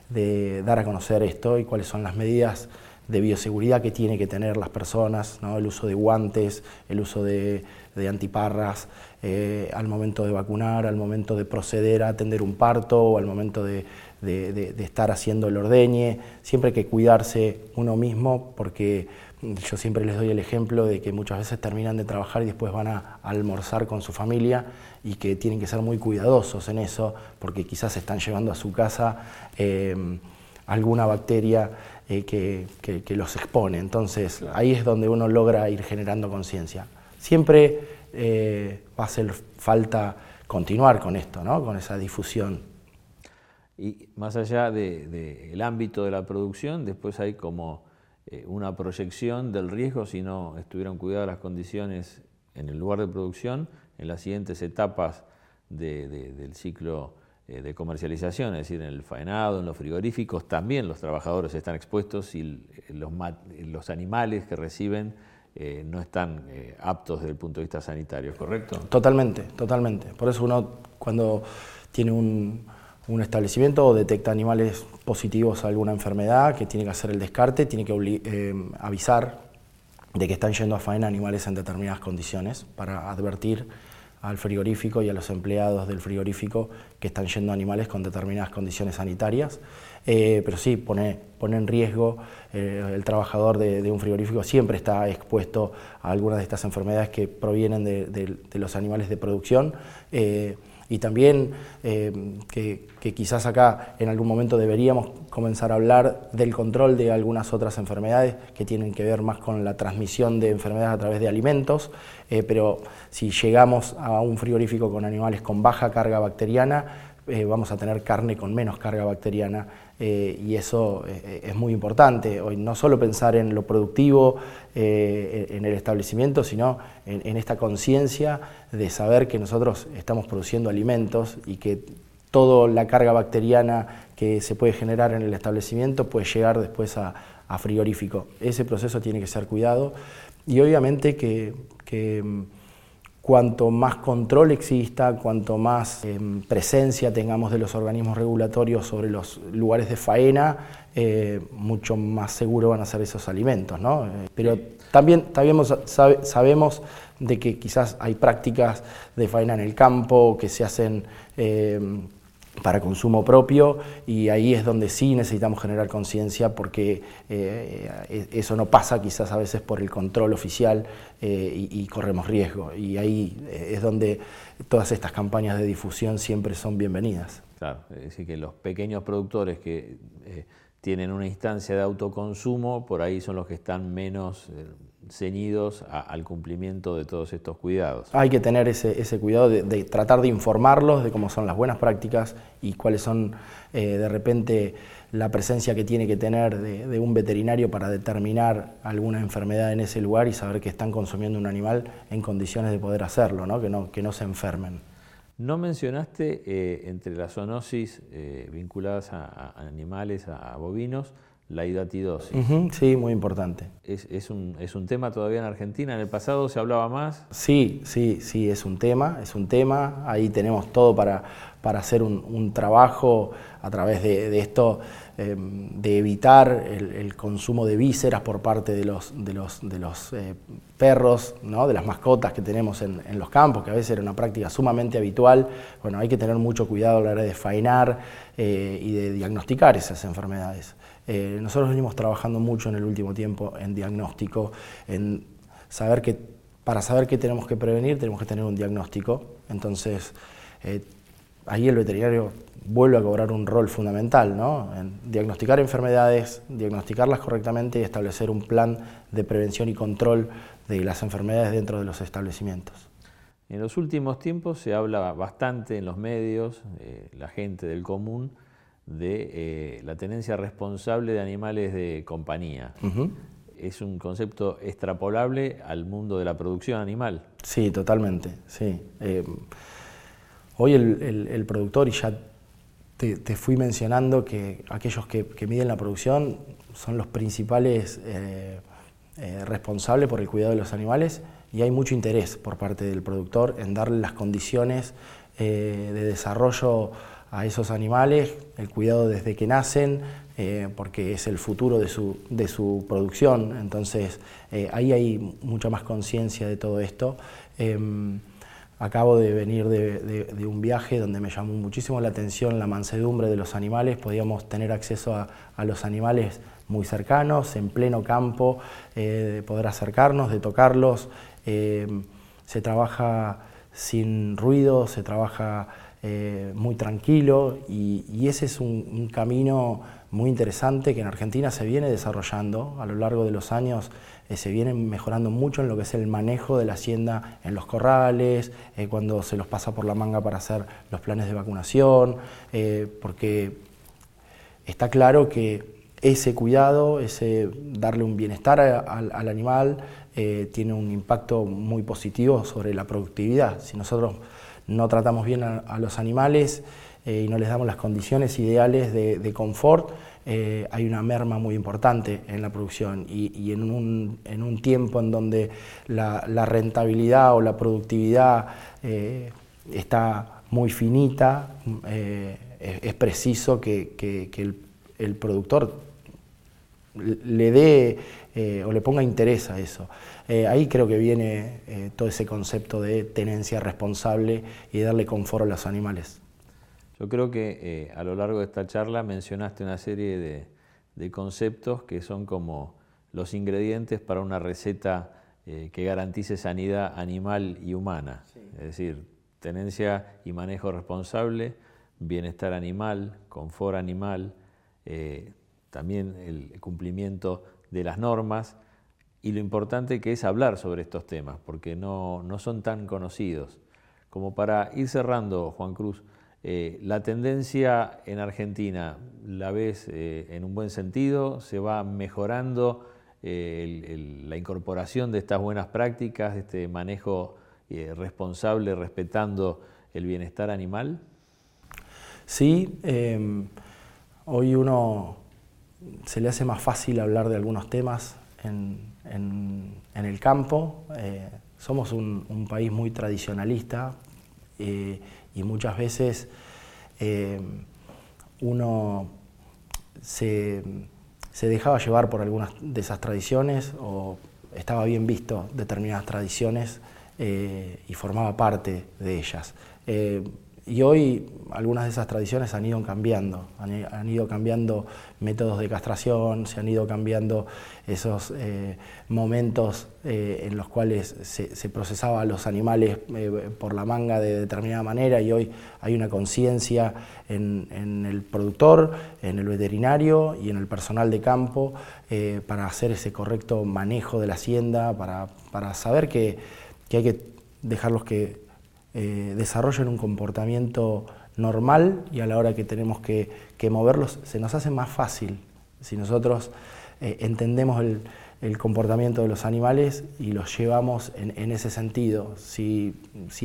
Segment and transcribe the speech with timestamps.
[0.08, 2.68] dar a conocer esto y cuáles son las medidas
[3.08, 7.64] de bioseguridad que tienen que tener las personas, el uso de guantes, el uso de,
[8.08, 8.88] antiparras
[9.22, 13.26] eh, al momento de vacunar, al momento de proceder a atender un parto o al
[13.26, 13.84] momento de,
[14.26, 16.21] estar haciendo el ordeñe.
[16.42, 19.09] Siempre hay que cuidarse uno mismo porque
[19.42, 22.73] yo siempre les doy el ejemplo de que muchas veces terminan de trabajar y después
[22.73, 24.64] van a almorzar con su familia
[25.04, 28.73] y que tienen que ser muy cuidadosos en eso porque quizás están llevando a su
[28.73, 29.25] casa
[29.56, 30.18] em,
[30.66, 31.71] alguna bacteria
[32.09, 33.78] eh, que, los expone.
[33.78, 36.87] Entonces ahí es donde uno logra ir generando conciencia.
[37.18, 37.80] Siempre
[38.12, 40.16] eh, va a hacer falta
[40.47, 41.64] continuar con esto, ¿no?
[41.64, 42.75] con esa difusión.
[43.78, 47.85] Y más allá del ámbito de la producción, después hay como
[48.26, 52.23] eh, una proyección del riesgo si no estuvieran cuidadas las condiciones
[52.54, 53.68] en el lugar de producción
[53.99, 55.25] en las siguientes etapas
[55.68, 57.14] del ciclo
[57.49, 61.75] eh, de comercialización, es decir, en el faenado, en los frigoríficos, también los trabajadores están
[61.75, 63.12] expuestos y los,
[63.59, 65.14] los animales que reciben
[65.59, 68.78] eh, no están eh, aptos desde el punto de vista sanitario, ¿correcto?
[68.90, 70.09] Totalmente, totalmente.
[70.09, 71.42] Por eso uno cuando
[71.90, 72.66] tiene un,
[73.08, 77.84] un establecimiento detecta animales positivos a alguna enfermedad, que tiene que hacer el descarte, tiene
[77.84, 79.46] que avisar
[80.14, 83.66] de que están yendo a faena animales en determinadas condiciones para advertir
[84.22, 88.96] al frigorífico y a los empleados del frigorífico que están yendo animales con determinadas condiciones
[88.96, 89.60] sanitarias.
[90.06, 92.16] Eh, pero sí, pone, pone en riesgo
[92.52, 97.28] eh, el trabajador de, un frigorífico, siempre está expuesto a algunas de estas enfermedades que
[97.28, 99.74] provienen de, los animales de producción.
[100.11, 100.57] Eh,
[100.88, 102.12] y también eh,
[102.49, 107.79] que, quizás acá en algún momento deberíamos comenzar a hablar del control de algunas otras
[107.79, 111.92] enfermedades que tienen que ver más con la transmisión de enfermedades a través de alimentos,
[112.31, 112.79] eh, pero
[113.11, 118.03] si llegamos a un frigorífico con animales con baja carga bacteriana, eh, vamos a tener
[118.03, 119.66] carne con menos carga bacteriana
[119.98, 122.40] eh, y eso eh, es muy importante.
[122.40, 124.37] Hoy no solo pensar en lo productivo
[124.74, 128.40] en el establecimiento, sino en, esta conciencia
[128.72, 131.78] de saber que nosotros estamos produciendo alimentos y que
[132.30, 137.14] toda la carga bacteriana que se puede generar en el establecimiento puede llegar después a,
[137.59, 138.26] frigorífico.
[138.38, 139.94] Ese proceso tiene que ser cuidado
[140.46, 141.54] y obviamente que
[143.26, 149.40] cuanto más control exista, cuanto más em, presencia tengamos de los organismos regulatorios sobre los
[149.52, 150.56] lugares de faena,
[150.94, 153.80] eh, mucho más seguro van a ser esos alimentos.
[153.80, 154.06] ¿no?
[154.06, 154.56] Eh, pero
[154.92, 155.60] también, también
[156.22, 156.82] sabemos
[157.18, 158.84] de que quizás hay prácticas
[159.16, 161.02] de faena en el campo que se hacen
[161.36, 162.02] em,
[162.62, 168.57] para consumo propio y ahí es donde sí necesitamos generar conciencia porque eh, eh, eso
[168.57, 170.87] no pasa quizás a veces por el control oficial
[171.21, 174.21] eh, y, corremos riesgo y ahí es donde
[174.69, 177.42] todas estas campañas de difusión siempre son bienvenidas.
[177.59, 179.97] Claro, es decir, que los pequeños productores que
[180.83, 184.51] tienen una instancia de autoconsumo, por ahí son los que están menos
[185.09, 188.09] ceñidos al cumplimiento de todos estos cuidados.
[188.12, 191.79] Hay que tener ese, ese cuidado de, tratar de informarlos de cómo son las buenas
[191.79, 193.35] prácticas y cuáles son
[193.73, 194.75] eh, de repente
[195.12, 200.01] la presencia que tiene que tener de, un veterinario para determinar alguna enfermedad en ese
[200.01, 203.61] lugar y saber que están consumiendo un animal en condiciones de poder hacerlo, ¿no?
[203.61, 204.81] Que, no, que no se enfermen.
[205.38, 211.12] No mencionaste eh, entre las zoonosis eh, vinculadas a, animales, a bovinos,
[211.48, 212.37] la hidatidosis.
[212.72, 213.68] sí, muy importante.
[213.85, 215.94] ¿Es, un, ¿Es, un, tema todavía en Argentina?
[215.94, 217.24] ¿En el pasado se hablaba más?
[217.30, 220.02] Sí, sí, sí, es un tema, es un tema.
[220.06, 221.22] Ahí tenemos todo para,
[221.62, 223.30] para hacer un, trabajo
[223.62, 224.80] a través de, esto,
[225.16, 230.12] em, de evitar el, consumo de vísceras por parte de los, de los, de los
[230.12, 230.35] eh,
[230.76, 231.68] perros, ¿no?
[231.68, 234.50] de las mascotas que tenemos en, en, los campos, que a veces era una práctica
[234.50, 235.46] sumamente habitual.
[235.80, 238.00] Bueno, hay que tener mucho cuidado a la hora de faenar
[238.37, 240.74] eh, y de diagnosticar esas enfermedades.
[241.07, 244.53] Eh, nosotros venimos trabajando mucho en el último tiempo en diagnóstico,
[244.88, 245.25] en
[245.69, 246.19] saber que
[246.64, 249.37] para saber qué tenemos que prevenir tenemos que tener un diagnóstico.
[249.49, 250.12] Entonces,
[250.64, 250.83] eh,
[251.47, 252.33] ahí el veterinario
[252.64, 254.75] vuelve a cobrar un rol fundamental, ¿no?
[254.77, 258.79] En diagnosticar enfermedades, diagnosticarlas correctamente y establecer un plan
[259.12, 260.29] de prevención y control
[260.66, 262.88] de las enfermedades dentro de los establecimientos.
[263.49, 268.33] En los últimos tiempos se habla bastante en los medios, eh, la gente del común,
[268.87, 272.75] de eh, la tenencia responsable de animales de compañía.
[273.59, 277.22] ¿Es un concepto extrapolable al mundo de la producción animal?
[277.42, 278.81] Sí, totalmente, sí.
[279.01, 279.25] Eh,
[280.57, 282.16] hoy el, productor, y ya
[282.96, 286.38] te, fui mencionando que aquellos que, miden la producción
[286.72, 288.61] son los principales eh,
[289.46, 291.22] responsables por el cuidado de los animales
[291.53, 294.94] y hay mucho interés por parte del productor en darle las condiciones
[295.38, 296.92] de desarrollo
[297.37, 300.01] a esos animales, el cuidado desde que nacen,
[300.38, 303.59] eh, porque es el futuro de su, de su producción.
[303.59, 304.20] Entonces,
[304.51, 307.18] eh, ahí hay mucha más conciencia de todo esto.
[307.59, 308.20] Em,
[308.79, 313.37] acabo de venir de, un viaje donde me llamó muchísimo la atención la mansedumbre de
[313.37, 313.99] los animales.
[313.99, 318.61] Podíamos tener acceso a, los animales muy cercanos, en pleno campo,
[318.94, 321.11] eh, de poder acercarnos, de tocarlos.
[321.44, 322.05] Em,
[322.46, 323.40] se trabaja
[323.75, 325.68] sin ruido, se trabaja
[326.09, 329.81] eh, muy tranquilo y, ese es un, camino
[330.12, 333.90] muy interesante que en Argentina se viene desarrollando a lo largo de los años.
[334.29, 337.57] Eh, se viene mejorando mucho en lo que es el manejo de la hacienda en
[337.57, 341.35] los corrales, eh, cuando se los pasa por la manga para hacer los planes de
[341.35, 342.16] vacunación,
[343.03, 343.59] porque
[344.64, 349.79] está claro que ese cuidado, ese darle un bienestar al animal,
[350.14, 353.61] tiene un impacto muy positivo sobre la productividad.
[353.61, 354.14] Si nosotros
[354.66, 356.62] no tratamos bien a, los animales
[357.05, 359.90] eh, y no les damos las condiciones ideales de, confort,
[360.24, 363.07] eh, hay una merma muy importante en la producción.
[363.09, 365.50] Y, en, un, tiempo en donde
[365.87, 368.46] la, rentabilidad o la productividad
[368.83, 369.31] eh,
[369.72, 371.55] está muy finita,
[372.59, 374.31] es, preciso que,
[374.98, 375.74] el, productor
[376.96, 377.98] le dé
[378.66, 379.88] o le ponga interés a eso.
[380.29, 385.44] Eh, ahí creo que viene eh, todo ese concepto de tenencia responsable y darle confort
[385.44, 386.20] a los animales.
[386.99, 391.83] Yo creo que eh, a lo largo de esta charla mencionaste una serie de, conceptos
[391.83, 392.75] que son como
[393.12, 395.12] los ingredientes para una receta
[395.44, 398.25] que garantice sanidad animal y humana.
[398.57, 399.05] Es decir,
[399.38, 401.55] tenencia y manejo responsable,
[402.01, 404.33] bienestar animal, confort animal,
[405.70, 407.44] también el cumplimiento
[407.76, 408.56] de las normas
[409.22, 413.58] y lo importante que es hablar sobre estos temas, porque no, son tan conocidos.
[414.08, 416.02] Como para ir cerrando, Juan Cruz,
[416.42, 421.40] eh, la tendencia en Argentina, ¿la ves eh, en un buen sentido?
[421.40, 422.88] ¿Se va mejorando
[423.22, 427.36] eh, la incorporación de estas buenas prácticas, de este manejo
[427.68, 429.60] responsable, respetando
[429.92, 431.00] el bienestar animal?
[432.26, 433.48] Sí, em,
[434.24, 435.25] hoy uno
[436.05, 438.94] se le hace más fácil hablar de algunos temas en,
[439.94, 440.85] el campo.
[440.96, 443.94] Eh, somos un, país muy tradicionalista
[444.59, 445.01] eh,
[445.35, 446.29] y muchas veces
[447.01, 447.40] eh,
[448.40, 449.09] uno
[450.01, 450.62] se,
[451.40, 454.18] dejaba llevar por algunas de esas tradiciones o
[454.55, 456.81] estaba bien visto determinadas tradiciones
[457.18, 459.55] y formaba parte de ellas.
[460.66, 464.87] Y hoy algunas de esas tradiciones han ido cambiando, han, ido cambiando
[465.20, 467.46] métodos de castración, se han ido cambiando
[467.87, 468.76] esos eh,
[469.09, 474.40] momentos eh, en los cuales se, procesaba a los animales eh, por la manga de
[474.40, 476.94] determinada manera y hoy hay una conciencia
[477.28, 481.74] en, el productor, en el veterinario y en el personal de campo
[482.46, 486.38] para hacer ese correcto manejo de la hacienda, para, saber que,
[486.88, 487.20] que hay que
[487.62, 488.46] dejarlos que
[488.98, 491.04] eh, desarrollan un comportamiento
[491.37, 493.31] normal y a la hora que tenemos que,
[493.70, 495.38] moverlos se nos hace más fácil
[495.81, 496.51] si nosotros
[497.01, 498.03] eh, entendemos el,
[498.59, 502.37] comportamiento de los animales y los llevamos en, ese sentido.
[502.37, 502.94] Si,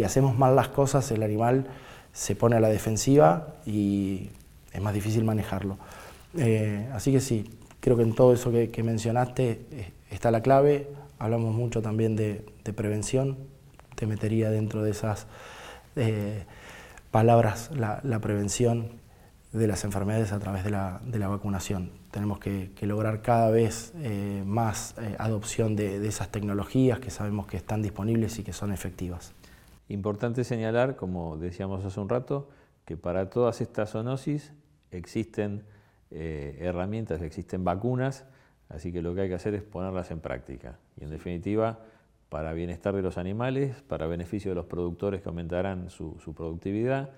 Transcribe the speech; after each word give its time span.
hacemos 0.05 0.37
mal 0.37 0.55
las 0.55 0.67
cosas, 0.67 1.09
el 1.11 1.23
animal 1.23 1.65
se 2.13 2.35
pone 2.35 2.55
a 2.57 2.59
la 2.59 2.69
defensiva 2.69 3.55
y 3.65 4.29
es 4.71 4.81
más 4.81 4.93
difícil 4.93 5.23
manejarlo. 5.23 5.77
Eh, 6.37 6.87
así 6.93 7.11
que 7.11 7.19
sí, 7.19 7.49
creo 7.79 7.97
que 7.97 8.03
en 8.03 8.13
todo 8.13 8.33
eso 8.33 8.51
que, 8.51 8.83
mencionaste 8.83 9.93
está 10.11 10.29
la 10.29 10.41
clave. 10.41 10.87
Hablamos 11.17 11.55
mucho 11.55 11.81
también 11.81 12.15
de 12.15 12.73
prevención, 12.75 13.37
te 13.95 14.05
metería 14.05 14.51
dentro 14.51 14.83
de 14.83 14.91
esas 14.91 15.25
eh, 15.95 16.43
palabras 17.11 17.69
la, 17.75 18.19
prevención 18.19 19.01
de 19.51 19.67
las 19.67 19.83
enfermedades 19.83 20.31
a 20.31 20.39
través 20.39 20.63
de 20.63 20.71
la, 20.71 21.27
vacunación. 21.27 21.91
Tenemos 22.09 22.39
que, 22.39 22.71
lograr 22.81 23.21
cada 23.21 23.51
vez 23.51 23.93
eh, 23.97 24.43
más 24.45 24.95
eh, 24.97 25.15
adopción 25.19 25.75
de, 25.75 26.05
esas 26.07 26.29
tecnologías 26.29 26.99
que 26.99 27.11
sabemos 27.11 27.47
que 27.47 27.57
están 27.57 27.81
disponibles 27.81 28.39
y 28.39 28.43
que 28.43 28.53
son 28.53 28.71
efectivas. 28.71 29.33
Importante 29.89 30.45
señalar, 30.45 30.95
como 30.95 31.37
decíamos 31.37 31.83
hace 31.83 31.99
un 31.99 32.07
rato, 32.07 32.49
que 32.85 32.95
para 32.95 33.29
todas 33.29 33.61
estas 33.61 33.91
zoonosis 33.91 34.53
existen 34.89 35.63
herramientas, 36.13 37.21
existen 37.21 37.63
vacunas, 37.63 38.25
así 38.67 38.91
que 38.91 39.01
lo 39.01 39.15
que 39.15 39.21
hay 39.21 39.29
que 39.29 39.35
hacer 39.35 39.53
es 39.53 39.61
ponerlas 39.61 40.11
en 40.11 40.19
práctica. 40.19 40.77
Y 40.99 41.05
en 41.05 41.09
definitiva, 41.09 41.79
para 42.31 42.53
bienestar 42.53 42.95
de 42.95 43.01
los 43.01 43.17
animales, 43.17 43.75
para 43.89 44.07
beneficio 44.07 44.51
de 44.51 44.55
los 44.55 44.65
productores 44.65 45.21
que 45.21 45.27
aumentarán 45.27 45.89
su, 45.89 46.15
productividad, 46.33 47.09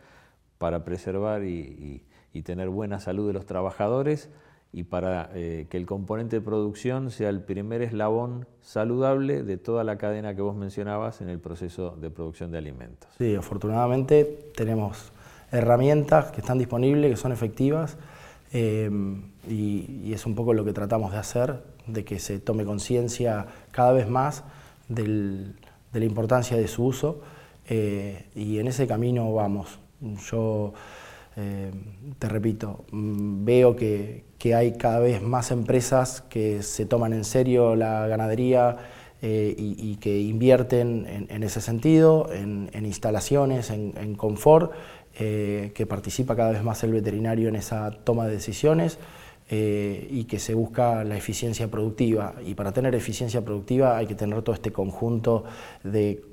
para 0.57 0.83
preservar 0.83 1.43
y, 1.43 2.03
tener 2.43 2.69
buena 2.69 2.99
salud 2.99 3.27
de 3.27 3.33
los 3.33 3.45
trabajadores 3.45 4.31
y 4.71 4.85
para 4.85 5.29
eh, 5.35 5.67
que 5.69 5.77
el 5.77 5.85
componente 5.85 6.37
de 6.37 6.41
producción 6.41 7.11
sea 7.11 7.29
el 7.29 7.41
primer 7.41 7.83
eslabón 7.83 8.47
saludable 8.61 9.43
de 9.43 9.57
toda 9.57 9.83
la 9.83 9.99
cadena 9.99 10.35
que 10.35 10.41
vos 10.41 10.55
mencionabas 10.55 11.21
en 11.21 11.29
el 11.29 11.37
proceso 11.37 11.91
de 11.91 12.09
producción 12.09 12.49
de 12.49 12.57
alimentos. 12.57 13.07
Sí, 13.19 13.35
afortunadamente 13.35 14.49
tenemos 14.55 15.11
herramientas 15.51 16.31
que 16.31 16.41
están 16.41 16.57
disponibles, 16.57 17.11
que 17.11 17.17
son 17.17 17.31
efectivas, 17.31 17.97
em, 18.51 19.29
y, 19.47 20.11
es 20.11 20.25
un 20.25 20.33
poco 20.33 20.55
lo 20.55 20.65
que 20.65 20.73
tratamos 20.73 21.11
de 21.11 21.19
hacer, 21.19 21.61
de 21.85 22.03
que 22.03 22.17
se 22.17 22.39
tome 22.39 22.65
conciencia 22.65 23.45
cada 23.69 23.93
vez 23.93 24.09
más 24.09 24.43
de 24.87 25.53
la 25.93 26.05
importancia 26.05 26.57
de 26.57 26.67
su 26.67 26.85
uso, 26.85 27.21
eh, 27.67 28.25
y 28.35 28.59
en 28.59 28.67
ese 28.67 28.87
camino 28.87 29.33
vamos. 29.33 29.79
Yo 30.29 30.73
eh, 31.35 31.71
te 32.19 32.27
repito, 32.29 32.85
mm, 32.91 33.45
veo 33.45 33.75
que, 33.75 34.23
hay 34.53 34.73
cada 34.73 34.99
vez 34.99 35.21
más 35.21 35.51
empresas 35.51 36.19
que 36.21 36.63
se 36.63 36.85
toman 36.85 37.13
en 37.13 37.23
serio 37.23 37.77
la 37.77 38.07
ganadería 38.07 38.75
eh, 39.21 39.55
y, 39.57 39.95
que 40.01 40.19
invierten 40.19 41.27
en, 41.29 41.43
ese 41.43 41.61
sentido, 41.61 42.29
en, 42.33 42.69
instalaciones, 42.85 43.69
en, 43.69 44.15
confort, 44.15 44.73
que 45.13 45.85
participa 45.87 46.35
cada 46.35 46.51
vez 46.51 46.61
más 46.61 46.83
el 46.83 46.91
veterinario 46.91 47.47
en 47.47 47.55
esa 47.55 47.91
toma 48.03 48.25
de 48.27 48.33
decisiones. 48.33 48.99
Y 49.49 50.23
que 50.23 50.39
se 50.39 50.53
busca 50.53 51.03
la 51.03 51.15
eficiencia 51.15 51.69
productiva. 51.69 52.33
Y 52.45 52.55
para 52.55 52.71
tener 52.71 52.95
eficiencia 52.95 53.41
productiva 53.41 53.97
hay 53.97 54.07
que 54.07 54.15
tener 54.15 54.41
todo 54.41 54.55
este 54.55 54.71
conjunto 54.71 55.43
de, 55.83 56.23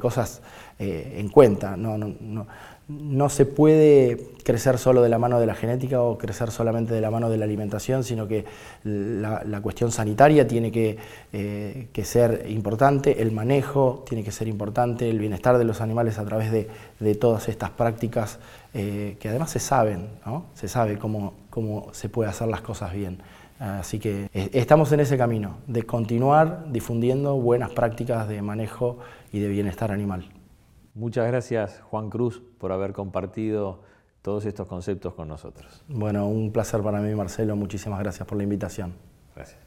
cosas 0.00 0.40
en 0.78 1.28
cuenta. 1.28 1.76
No, 1.76 1.98
no, 1.98 2.14
no, 2.20 2.46
no 2.88 3.28
se 3.28 3.44
puede 3.44 4.16
crecer 4.44 4.78
solo 4.78 5.02
de 5.02 5.10
la 5.10 5.18
mano 5.18 5.38
de 5.38 5.44
la 5.44 5.54
genética 5.54 6.00
o 6.00 6.16
crecer 6.16 6.50
solamente 6.50 6.94
de 6.94 7.02
la 7.02 7.10
mano 7.10 7.28
de 7.28 7.36
la 7.36 7.44
alimentación, 7.44 8.02
sino 8.02 8.26
que 8.26 8.46
la, 8.82 9.60
cuestión 9.60 9.92
sanitaria 9.92 10.48
tiene 10.48 10.72
eh, 11.32 11.88
que, 11.92 12.04
ser 12.04 12.46
importante, 12.48 13.20
el 13.20 13.30
manejo 13.30 14.04
tiene 14.08 14.24
que 14.24 14.32
ser 14.32 14.48
importante, 14.48 15.10
el 15.10 15.18
bienestar 15.18 15.58
de 15.58 15.64
los 15.64 15.82
animales 15.82 16.18
a 16.18 16.24
través 16.24 16.50
de, 16.50 16.66
todas 17.16 17.48
estas 17.48 17.70
prácticas 17.70 18.38
eh, 18.74 19.16
que 19.18 19.28
además 19.28 19.50
se 19.50 19.58
saben, 19.58 20.08
se 20.54 20.68
sabe 20.68 20.98
cómo, 20.98 21.34
cómo 21.50 21.88
se 21.92 22.08
puede 22.08 22.30
hacer 22.30 22.48
las 22.48 22.60
cosas 22.60 22.92
bien. 22.92 23.18
Así 23.58 23.98
que 23.98 24.28
eh, 24.32 24.50
estamos 24.52 24.92
en 24.92 25.00
ese 25.00 25.18
camino 25.18 25.58
de 25.66 25.82
continuar 25.82 26.70
difundiendo 26.70 27.34
buenas 27.36 27.70
prácticas 27.70 28.28
de 28.28 28.40
manejo 28.40 28.98
y 29.32 29.40
de 29.40 29.48
bienestar 29.48 29.90
animal. 29.90 30.28
Muchas 30.94 31.26
gracias, 31.26 31.80
Juan 31.90 32.10
Cruz, 32.10 32.42
por 32.58 32.72
haber 32.72 32.92
compartido 32.92 33.82
todos 34.22 34.44
estos 34.44 34.66
conceptos 34.66 35.14
con 35.14 35.28
nosotros. 35.28 35.84
Bueno, 35.88 36.28
un 36.28 36.52
placer 36.52 36.82
para 36.82 37.00
mí, 37.00 37.14
Marcelo. 37.14 37.56
Muchísimas 37.56 37.98
gracias 38.00 38.26
por 38.28 38.36
la 38.36 38.44
invitación. 38.44 38.94
Gracias. 39.34 39.58